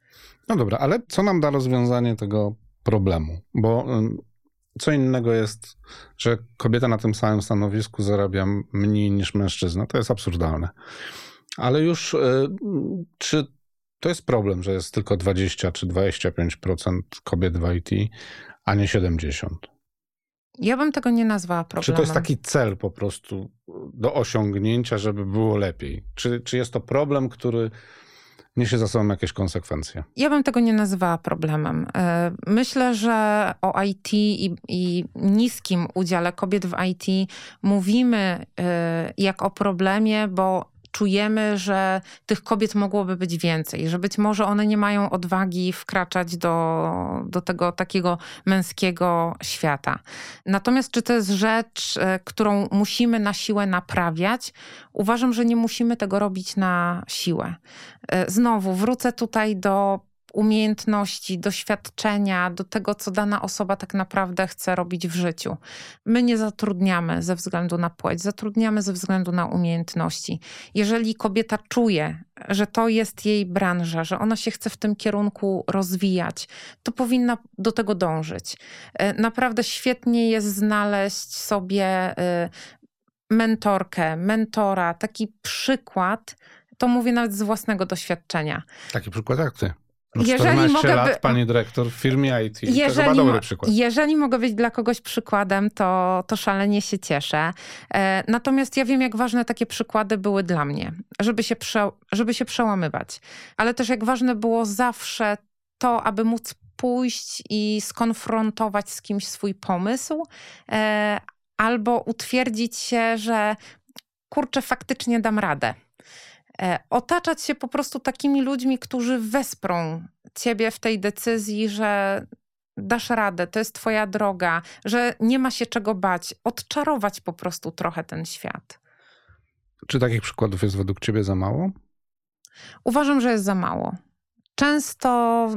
No 0.48 0.56
dobra, 0.56 0.78
ale 0.78 1.00
co 1.08 1.24
nam 1.24 1.40
da 1.40 1.50
rozwiązanie 1.50 2.16
tego 2.16 2.56
problemu? 2.84 3.40
Bo 3.54 3.86
co 4.80 4.92
innego 4.92 5.34
jest, 5.34 5.78
że 6.18 6.38
kobieta 6.58 6.88
na 6.88 6.98
tym 6.98 7.16
samym 7.16 7.42
stanowisku 7.42 8.04
zarabia 8.04 8.46
mniej 8.74 9.12
niż 9.12 9.36
mężczyzna. 9.36 9.86
To 9.86 9.98
jest 9.98 10.12
absurdalne. 10.12 10.70
Ale 11.58 11.82
już 11.82 12.14
e, 12.14 12.48
czy 13.18 13.48
to 14.00 14.10
jest 14.10 14.26
problem, 14.26 14.64
że 14.64 14.74
jest 14.74 14.94
tylko 14.94 15.18
20 15.18 15.72
czy 15.72 15.88
25% 15.88 17.02
kobiet 17.24 17.58
w 17.58 17.74
IT, 17.74 18.12
a 18.66 18.76
nie 18.76 18.86
70%? 18.86 19.48
Ja 20.60 20.78
bym 20.78 20.92
tego 20.92 21.10
nie 21.10 21.26
nazwała 21.26 21.64
problemem. 21.64 21.86
Czy 21.86 21.94
to 21.94 22.02
jest 22.02 22.14
taki 22.14 22.38
cel 22.38 22.78
po 22.78 22.92
prostu 22.92 23.52
do 23.94 24.14
osiągnięcia, 24.14 24.98
żeby 24.98 25.26
było 25.26 25.58
lepiej? 25.58 26.04
Czy, 26.16 26.42
czy 26.42 26.58
jest 26.58 26.74
to 26.74 26.80
problem, 26.80 27.30
który 27.30 27.72
niesie 28.58 28.78
za 28.78 28.88
sobą 28.88 29.08
jakieś 29.08 29.34
konsekwencje. 29.34 30.04
Ja 30.16 30.30
bym 30.30 30.44
tego 30.44 30.60
nie 30.60 30.74
nazywała 30.74 31.18
problemem. 31.18 31.88
E, 31.96 32.32
myślę, 32.48 32.96
że 32.96 33.54
o 33.62 33.82
IT 33.84 34.14
i, 34.14 34.56
i 34.68 35.06
niskim 35.16 35.88
udziale 35.94 36.32
kobiet 36.32 36.66
w 36.66 36.76
IT 36.86 37.30
mówimy 37.62 38.46
e, 38.60 39.14
jak 39.18 39.42
o 39.42 39.52
problemie, 39.52 40.28
bo 40.28 40.77
czujemy, 40.98 41.58
że 41.58 42.02
tych 42.26 42.44
kobiet 42.44 42.76
mogłoby 42.76 43.18
być 43.18 43.38
więcej, 43.38 43.90
że 43.90 44.00
być 44.00 44.18
może 44.18 44.46
one 44.46 44.68
nie 44.68 44.78
mają 44.78 45.10
odwagi 45.10 45.74
wkraczać 45.74 46.38
do, 46.38 46.92
do 47.26 47.42
tego 47.42 47.72
takiego 47.72 48.18
męskiego 48.46 49.36
świata. 49.44 50.00
Natomiast 50.46 50.92
czy 50.92 51.02
to 51.02 51.14
jest 51.14 51.30
rzecz, 51.30 51.98
e, 51.98 52.20
którą 52.20 52.68
musimy 52.72 53.20
na 53.20 53.34
siłę 53.34 53.66
naprawiać? 53.66 54.54
Uważam, 54.94 55.34
że 55.34 55.46
nie 55.46 55.56
musimy 55.56 55.98
tego 55.98 56.20
robić 56.20 56.56
na 56.56 57.04
siłę. 57.08 57.56
E, 58.08 58.32
znowu 58.32 58.74
wrócę 58.74 59.14
tutaj 59.14 59.56
do 59.56 60.00
umiejętności, 60.38 61.40
doświadczenia, 61.40 62.50
do 62.50 62.64
tego, 62.64 62.96
co 62.96 63.12
dana 63.12 63.42
osoba 63.42 63.76
tak 63.76 63.94
naprawdę 63.94 64.48
chce 64.48 64.76
robić 64.76 65.08
w 65.08 65.16
życiu. 65.16 65.58
My 66.06 66.24
nie 66.24 66.38
zatrudniamy 66.38 67.24
ze 67.24 67.36
względu 67.36 67.78
na 67.78 67.90
płeć, 67.90 68.22
zatrudniamy 68.22 68.82
ze 68.82 68.94
względu 68.94 69.32
na 69.32 69.46
umiejętności. 69.46 70.40
Jeżeli 70.74 71.16
kobieta 71.16 71.58
czuje, 71.70 72.24
że 72.48 72.68
to 72.68 72.88
jest 72.88 73.26
jej 73.26 73.46
branża, 73.46 74.04
że 74.04 74.20
ona 74.20 74.36
się 74.36 74.52
chce 74.52 74.70
w 74.70 74.78
tym 74.78 74.96
kierunku 74.96 75.64
rozwijać, 75.68 76.48
to 76.84 76.92
powinna 76.92 77.38
do 77.58 77.72
tego 77.72 77.96
dążyć. 77.96 78.58
E, 78.94 79.14
naprawdę 79.14 79.64
świetnie 79.64 80.30
jest 80.30 80.56
znaleźć 80.56 81.36
sobie 81.36 81.86
e, 81.86 82.50
mentorkę, 83.30 84.18
mentora, 84.18 84.94
taki 84.94 85.34
przykład. 85.42 86.36
To 86.78 86.88
mówię 86.88 87.12
nawet 87.12 87.34
z 87.34 87.42
własnego 87.42 87.86
doświadczenia. 87.86 88.64
Taki 88.92 89.12
przykład 89.12 89.40
jak 89.40 89.54
ty. 89.54 89.74
No 90.16 90.24
jeżeli 90.26 90.74
mogę 90.74 90.96
lat, 90.96 91.14
by... 91.14 91.20
pani 91.20 91.46
dyrektor 91.46 91.92
w 91.92 91.94
firmie 91.94 92.44
IT. 92.46 92.64
Jeżeli, 92.64 92.88
to 92.88 93.02
chyba 93.02 93.16
dobry 93.16 93.40
przykład. 93.40 93.72
Jeżeli 93.72 94.16
mogę 94.16 94.40
być 94.40 94.54
dla 94.54 94.72
kogoś 94.72 95.02
przykładem, 95.02 95.70
to, 95.72 96.24
to 96.28 96.36
szalenie 96.36 96.82
się 96.82 97.00
cieszę. 97.00 97.54
E, 97.94 98.24
natomiast 98.28 98.78
ja 98.78 98.86
wiem, 98.86 99.02
jak 99.02 99.16
ważne 99.16 99.46
takie 99.46 99.66
przykłady 99.66 100.18
były 100.18 100.44
dla 100.44 100.66
mnie, 100.66 100.92
żeby 101.22 101.44
się, 101.44 101.56
prze, 101.56 101.90
żeby 102.12 102.34
się 102.34 102.46
przełamywać. 102.46 103.20
Ale 103.58 103.74
też 103.74 103.90
jak 103.90 104.04
ważne 104.04 104.36
było 104.36 104.66
zawsze 104.66 105.38
to, 105.78 106.04
aby 106.04 106.24
móc 106.24 106.54
pójść 106.76 107.44
i 107.50 107.82
skonfrontować 107.82 108.90
z 108.90 109.02
kimś 109.02 109.28
swój 109.28 109.56
pomysł, 109.56 110.24
e, 110.72 111.20
albo 111.58 112.00
utwierdzić 112.00 112.78
się, 112.78 113.18
że 113.18 113.56
kurczę, 114.30 114.62
faktycznie 114.62 115.20
dam 115.20 115.40
radę. 115.40 115.74
E, 116.62 116.80
otaczać 116.90 117.42
się 117.42 117.56
po 117.56 117.68
prostu 117.68 118.00
takimi 118.00 118.42
ludźmi, 118.42 118.80
którzy 118.80 119.20
wesprą 119.20 120.04
ciebie 120.36 120.72
w 120.72 120.80
tej 120.80 121.00
decyzji, 121.00 121.70
że 121.70 122.26
dasz 122.78 123.10
radę, 123.10 123.48
to 123.48 123.60
jest 123.60 123.76
twoja 123.76 124.08
droga, 124.08 124.62
że 124.86 125.16
nie 125.20 125.40
ma 125.40 125.52
się 125.52 125.66
czego 125.66 125.96
bać, 125.96 126.36
odczarować 126.44 127.22
po 127.22 127.34
prostu 127.34 127.72
trochę 127.72 128.04
ten 128.04 128.26
świat. 128.26 128.80
Czy 129.88 130.00
takich 130.00 130.22
przykładów 130.22 130.64
jest 130.64 130.78
według 130.78 131.00
ciebie 131.00 131.24
za 131.24 131.36
mało? 131.36 131.72
Uważam, 132.84 133.22
że 133.22 133.32
jest 133.32 133.44
za 133.44 133.56
mało. 133.56 133.96
Często 134.58 135.50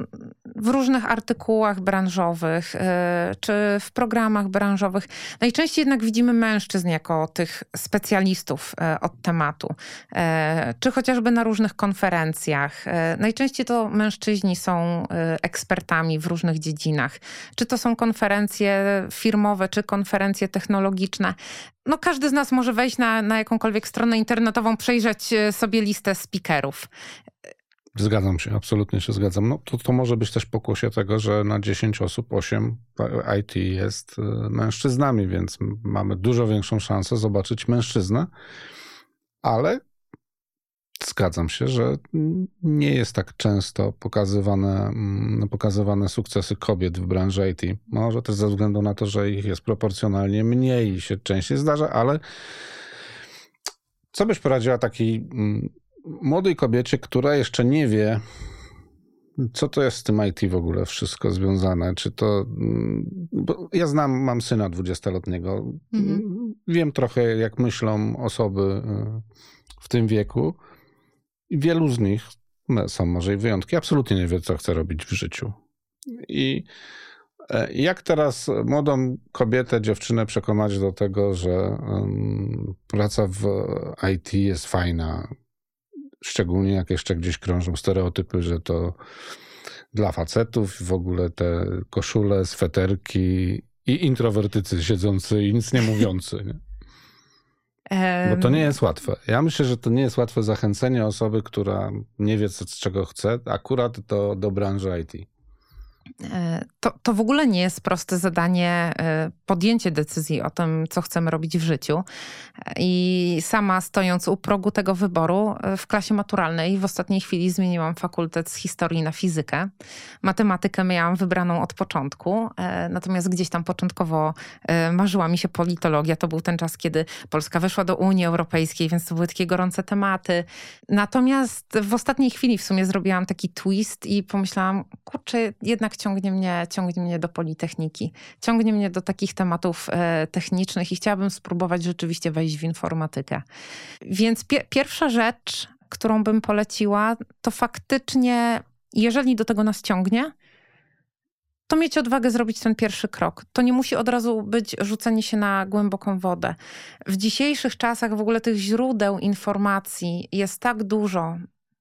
w 0.57 0.69
różnych 0.69 1.11
artykułach 1.11 1.81
branżowych 1.81 2.75
e, 2.75 3.35
czy 3.41 3.53
w 3.81 3.91
programach 3.93 4.49
branżowych 4.49 5.09
najczęściej 5.41 5.83
jednak 5.83 6.05
widzimy 6.05 6.33
mężczyzn 6.33 6.89
jako 6.89 7.29
tych 7.29 7.63
specjalistów 7.77 8.75
e, 8.81 9.01
od 9.01 9.23
tematu, 9.23 9.75
e, 10.13 10.75
czy 10.81 10.91
chociażby 10.91 11.31
na 11.31 11.45
różnych 11.45 11.77
konferencjach. 11.77 12.85
Najczęściej 13.19 13.67
to 13.67 13.89
mężczyźni 13.89 14.57
są 14.57 15.07
ekspertami 15.43 16.19
w 16.19 16.27
różnych 16.27 16.59
dziedzinach, 16.59 17.19
czy 17.57 17.67
to 17.67 17.79
są 17.79 17.97
konferencje 17.97 18.85
firmowe, 19.13 19.69
czy 19.69 19.83
konferencje 19.83 20.49
technologiczne. 20.49 21.35
No, 21.87 21.99
każdy 21.99 22.29
z 22.29 22.33
nas 22.33 22.53
może 22.53 22.73
wejść 22.73 22.99
na, 22.99 23.23
na 23.23 23.39
jakąkolwiek 23.39 23.89
stronę 23.89 24.19
internetową, 24.19 24.77
przejrzeć 24.77 25.29
sobie 25.51 25.83
listę 25.83 26.15
speakerów. 26.15 26.89
Zgadzam 28.01 28.39
się, 28.39 28.55
absolutnie 28.55 29.01
się 29.01 29.13
zgadzam. 29.13 29.49
No, 29.49 29.59
to, 29.65 29.79
to 29.79 29.93
może 29.93 30.17
być 30.17 30.31
też 30.33 30.47
pokłosie 30.47 30.91
tego, 30.91 31.19
że 31.19 31.45
na 31.45 31.61
10 31.61 32.03
osób 32.03 32.33
8 32.33 32.77
IT 33.41 33.57
jest 33.57 34.17
e, 34.19 34.23
mężczyznami, 34.51 35.29
więc 35.29 35.59
mamy 35.83 36.17
dużo 36.17 36.47
większą 36.47 36.79
szansę 36.79 37.17
zobaczyć 37.17 37.69
mężczyznę, 37.69 38.27
ale 39.43 39.81
zgadzam 41.07 41.49
się, 41.49 41.69
że 41.69 41.97
nie 42.63 42.95
jest 42.95 43.13
tak 43.13 43.37
często 43.37 43.93
pokazywane, 43.93 44.87
mm, 44.87 45.49
pokazywane 45.49 46.09
sukcesy 46.09 46.57
kobiet 46.57 46.99
w 46.99 47.07
branży 47.07 47.51
IT. 47.51 47.79
Może 47.89 48.23
też 48.23 48.35
ze 48.35 48.49
względu 48.49 48.83
na 48.83 48.95
to, 48.95 49.07
że 49.07 49.31
ich 49.31 49.45
jest 49.45 49.61
proporcjonalnie 49.61 50.45
mniej 50.45 50.93
i 50.93 51.01
się 51.01 51.17
częściej 51.17 51.59
zdarza, 51.59 51.91
ale 51.91 52.21
co 54.13 54.27
byś 54.27 54.39
poradziła 54.39 54.79
takiej 54.79 55.17
mm, 55.33 55.69
młodej 56.05 56.57
kobiecie, 56.57 56.99
która 56.99 57.37
jeszcze 57.37 57.65
nie 57.65 57.89
wie, 57.89 58.21
co 59.53 59.69
to 59.69 59.83
jest 59.83 59.97
z 59.97 60.03
tym 60.03 60.21
IT 60.29 60.51
w 60.51 60.55
ogóle 60.55 60.87
wszystko 60.87 61.31
związane? 61.31 61.95
Czy 61.95 62.11
to. 62.11 62.47
Mm, 62.61 63.29
ja 63.73 63.87
znam, 63.87 64.11
mam 64.11 64.41
syna 64.41 64.71
dwudziestoletniego. 64.71 65.73
Mhm. 65.93 66.55
Wiem 66.69 66.93
trochę, 66.93 67.37
jak 67.37 67.59
myślą 67.59 68.17
osoby 68.17 68.61
y, 68.61 69.23
w 69.81 69.89
tym 69.89 70.07
wieku. 70.07 70.55
Wielu 71.51 71.89
z 71.89 71.99
nich, 71.99 72.23
no, 72.69 72.89
są 72.89 73.07
może 73.07 73.35
i 73.35 73.37
wyjątki, 73.37 73.77
absolutnie 73.77 74.17
nie 74.17 74.27
wie, 74.27 74.41
co 74.41 74.57
chce 74.57 74.75
robić 74.75 75.05
w 75.05 75.11
życiu. 75.11 75.53
I 76.29 76.65
e, 77.51 77.73
jak 77.73 78.03
teraz 78.03 78.51
młodą 78.65 79.17
kobietę, 79.33 79.81
dziewczynę 79.81 80.27
przekonać 80.27 80.79
do 80.79 80.93
tego, 80.93 81.35
że 81.35 81.79
praca 82.87 83.27
w 83.27 83.45
IT 84.15 84.35
jest 84.35 84.67
fajna, 84.67 85.29
szczególnie 86.25 86.73
jak 86.73 86.91
jeszcze 86.91 87.17
gdzieś 87.17 87.39
krążą 87.39 87.77
stereotypy, 87.77 88.43
że 88.43 88.61
to 88.61 88.95
dla 89.95 90.13
facetów 90.13 90.83
w 90.83 90.93
ogóle 90.93 91.31
te 91.31 91.67
koszule, 91.91 92.47
sweterki 92.47 93.63
i 93.87 94.07
introwertycy 94.07 94.85
siedzący 94.85 95.43
i 95.43 95.55
nic 95.55 95.73
nie 95.73 95.83
mówiący. 95.83 96.37
Nie? 96.45 96.55
Bo 98.37 98.43
to 98.43 98.51
nie 98.51 98.61
jest 98.61 98.83
łatwe. 98.83 99.17
Ja 99.27 99.43
myślę, 99.43 99.65
że 99.65 99.77
to 99.77 99.91
nie 99.91 100.03
jest 100.03 100.17
łatwe 100.17 100.43
zachęcenie 100.43 101.07
osoby, 101.07 101.43
która 101.43 101.91
nie 102.19 102.39
wie, 102.39 102.49
co, 102.49 102.65
czego 102.81 103.05
chce, 103.05 103.39
akurat 103.45 104.01
do, 104.01 104.35
do 104.39 104.51
branży 104.51 105.01
IT. 105.01 105.29
E, 106.33 106.64
to, 106.81 106.92
to 107.03 107.14
w 107.14 107.20
ogóle 107.20 107.46
nie 107.46 107.61
jest 107.61 107.81
proste 107.81 108.18
zadanie 108.18 108.92
e, 108.99 109.31
podjęcie 109.46 109.90
decyzji 109.90 110.42
o 110.42 110.51
tym, 110.51 110.87
co 110.90 111.03
chcemy 111.03 111.31
robić 111.31 111.59
w 111.59 111.62
życiu. 111.62 112.05
I 112.77 113.38
sama 113.40 113.81
stojąc 113.81 114.29
u 114.29 114.37
progu 114.37 114.70
tego 114.70 114.94
wyboru 114.94 115.55
e, 115.62 115.77
w 115.77 115.87
klasie 115.87 116.14
maturalnej 116.14 116.79
w 116.79 116.85
ostatniej 116.85 117.20
chwili 117.20 117.51
zmieniłam 117.51 117.94
fakultet 117.94 118.51
z 118.51 118.57
historii 118.57 119.03
na 119.03 119.12
fizykę. 119.12 119.68
Matematykę 120.23 120.85
miałam 120.85 121.16
wybraną 121.16 121.62
od 121.62 121.75
początku, 121.75 122.51
natomiast 122.90 123.29
gdzieś 123.29 123.49
tam 123.49 123.64
początkowo 123.64 124.35
marzyła 124.92 125.29
mi 125.29 125.38
się 125.38 125.49
politologia. 125.49 126.16
To 126.16 126.29
był 126.29 126.40
ten 126.40 126.59
czas, 126.59 126.77
kiedy 126.77 127.05
Polska 127.31 127.61
weszła 127.61 127.85
do 127.85 127.96
Unii 127.96 128.25
Europejskiej, 128.25 128.88
więc 128.88 129.05
to 129.05 129.14
były 129.14 129.27
takie 129.27 129.46
gorące 129.46 129.83
tematy. 129.83 130.44
Natomiast 130.88 131.79
w 131.83 131.94
ostatniej 131.94 132.31
chwili 132.31 132.59
w 132.59 132.62
sumie 132.62 132.87
zrobiłam 132.87 133.27
taki 133.27 133.49
twist 133.49 134.07
i 134.07 134.23
pomyślałam, 134.23 134.85
kurczę, 135.05 135.53
jednak 135.62 135.96
ciągnie 136.01 136.33
mnie, 136.33 136.67
ciągnie 136.71 137.03
mnie 137.03 137.19
do 137.19 137.29
Politechniki. 137.29 138.13
Ciągnie 138.41 138.73
mnie 138.73 138.91
do 138.91 139.03
takich 139.03 139.35
tematów 139.35 139.89
e, 139.91 140.27
technicznych 140.27 140.93
i 140.93 140.97
chciałabym 140.97 141.31
spróbować 141.31 141.83
rzeczywiście 141.83 142.31
wejść 142.31 142.57
w 142.59 142.63
informatykę. 142.63 143.43
Więc 144.03 144.45
pie 144.45 144.65
pierwsza 144.69 145.09
rzecz, 145.09 145.69
którą 145.89 146.25
bym 146.25 146.41
poleciła, 146.41 147.17
to 147.43 147.51
faktycznie, 147.51 148.63
jeżeli 148.95 149.37
do 149.37 149.45
tego 149.45 149.65
nas 149.65 149.83
ciągnie, 149.83 150.33
to 151.67 151.77
mieć 151.77 151.99
odwagę 151.99 152.31
zrobić 152.31 152.61
ten 152.61 152.75
pierwszy 152.75 153.09
krok. 153.09 153.45
To 153.53 153.63
nie 153.63 153.73
musi 153.73 153.97
od 153.97 154.09
razu 154.09 154.43
być 154.43 154.77
rzucenie 154.81 155.23
się 155.23 155.37
na 155.37 155.67
głęboką 155.67 156.19
wodę. 156.19 156.55
W 157.07 157.17
dzisiejszych 157.17 157.77
czasach 157.77 158.17
w 158.17 158.21
ogóle 158.21 158.41
tych 158.41 158.57
źródeł 158.57 159.19
informacji 159.19 160.29
jest 160.33 160.61
tak 160.61 160.85
dużo 160.85 161.39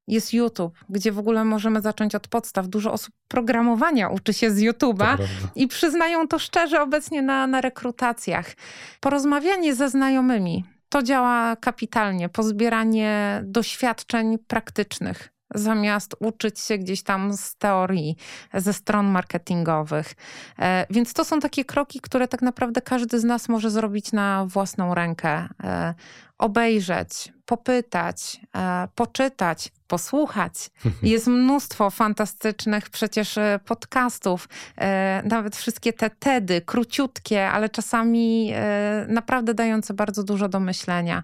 jest 0.10 0.34
YouTube, 0.34 0.74
gdzie 0.90 1.12
w 1.12 1.20
ogóle 1.20 1.46
możemy 1.46 1.82
zacząć 1.82 2.16
od 2.16 2.28
podstaw. 2.28 2.68
Dużo 2.68 2.92
osób 2.92 3.14
programowania 3.28 4.10
uczy 4.10 4.34
się 4.34 4.52
z 4.52 4.60
YouTube'a 4.60 5.18
i 5.56 5.68
przyznają 5.68 6.28
to 6.28 6.40
szczerze 6.40 6.82
obecnie 6.82 7.22
na, 7.22 7.48
na 7.48 7.62
rekrutacjach. 7.62 8.56
Porozmawianie 9.00 9.76
ze 9.76 9.90
znajomymi 9.90 10.66
to 10.90 11.04
działa 11.04 11.56
kapitalnie. 11.56 12.30
Pozbieranie 12.30 13.42
doświadczeń 13.44 14.38
praktycznych 14.48 15.30
zamiast 15.56 16.16
uczyć 16.20 16.60
się 16.60 16.78
gdzieś 16.78 17.04
tam 17.04 17.34
z 17.34 17.56
teorii, 17.56 18.16
ze 18.54 18.74
stron 18.74 19.08
marketingowych. 19.08 20.14
E, 20.60 20.86
więc 20.90 21.14
to 21.14 21.26
są 21.26 21.40
takie 21.40 21.66
kroki, 21.66 22.02
które 22.02 22.28
tak 22.28 22.42
naprawdę 22.42 22.82
każdy 22.82 23.20
z 23.20 23.24
nas 23.24 23.50
może 23.50 23.70
zrobić 23.70 24.12
na 24.12 24.46
własną 24.46 24.96
rękę. 24.96 25.48
E, 25.64 25.94
obejrzeć, 26.38 27.34
popytać, 27.46 28.40
e, 28.56 28.88
poczytać, 28.96 29.72
posłuchać. 29.90 30.54
Jest 31.04 31.28
mnóstwo 31.28 31.90
fantastycznych 31.90 32.90
przecież 32.90 33.40
podcastów, 33.66 34.50
nawet 35.24 35.56
wszystkie 35.56 35.94
te 35.94 36.10
TEDy, 36.10 36.62
króciutkie, 36.62 37.50
ale 37.50 37.70
czasami 37.70 38.54
naprawdę 39.08 39.54
dające 39.54 39.94
bardzo 39.94 40.24
dużo 40.24 40.50
do 40.50 40.60
myślenia 40.60 41.24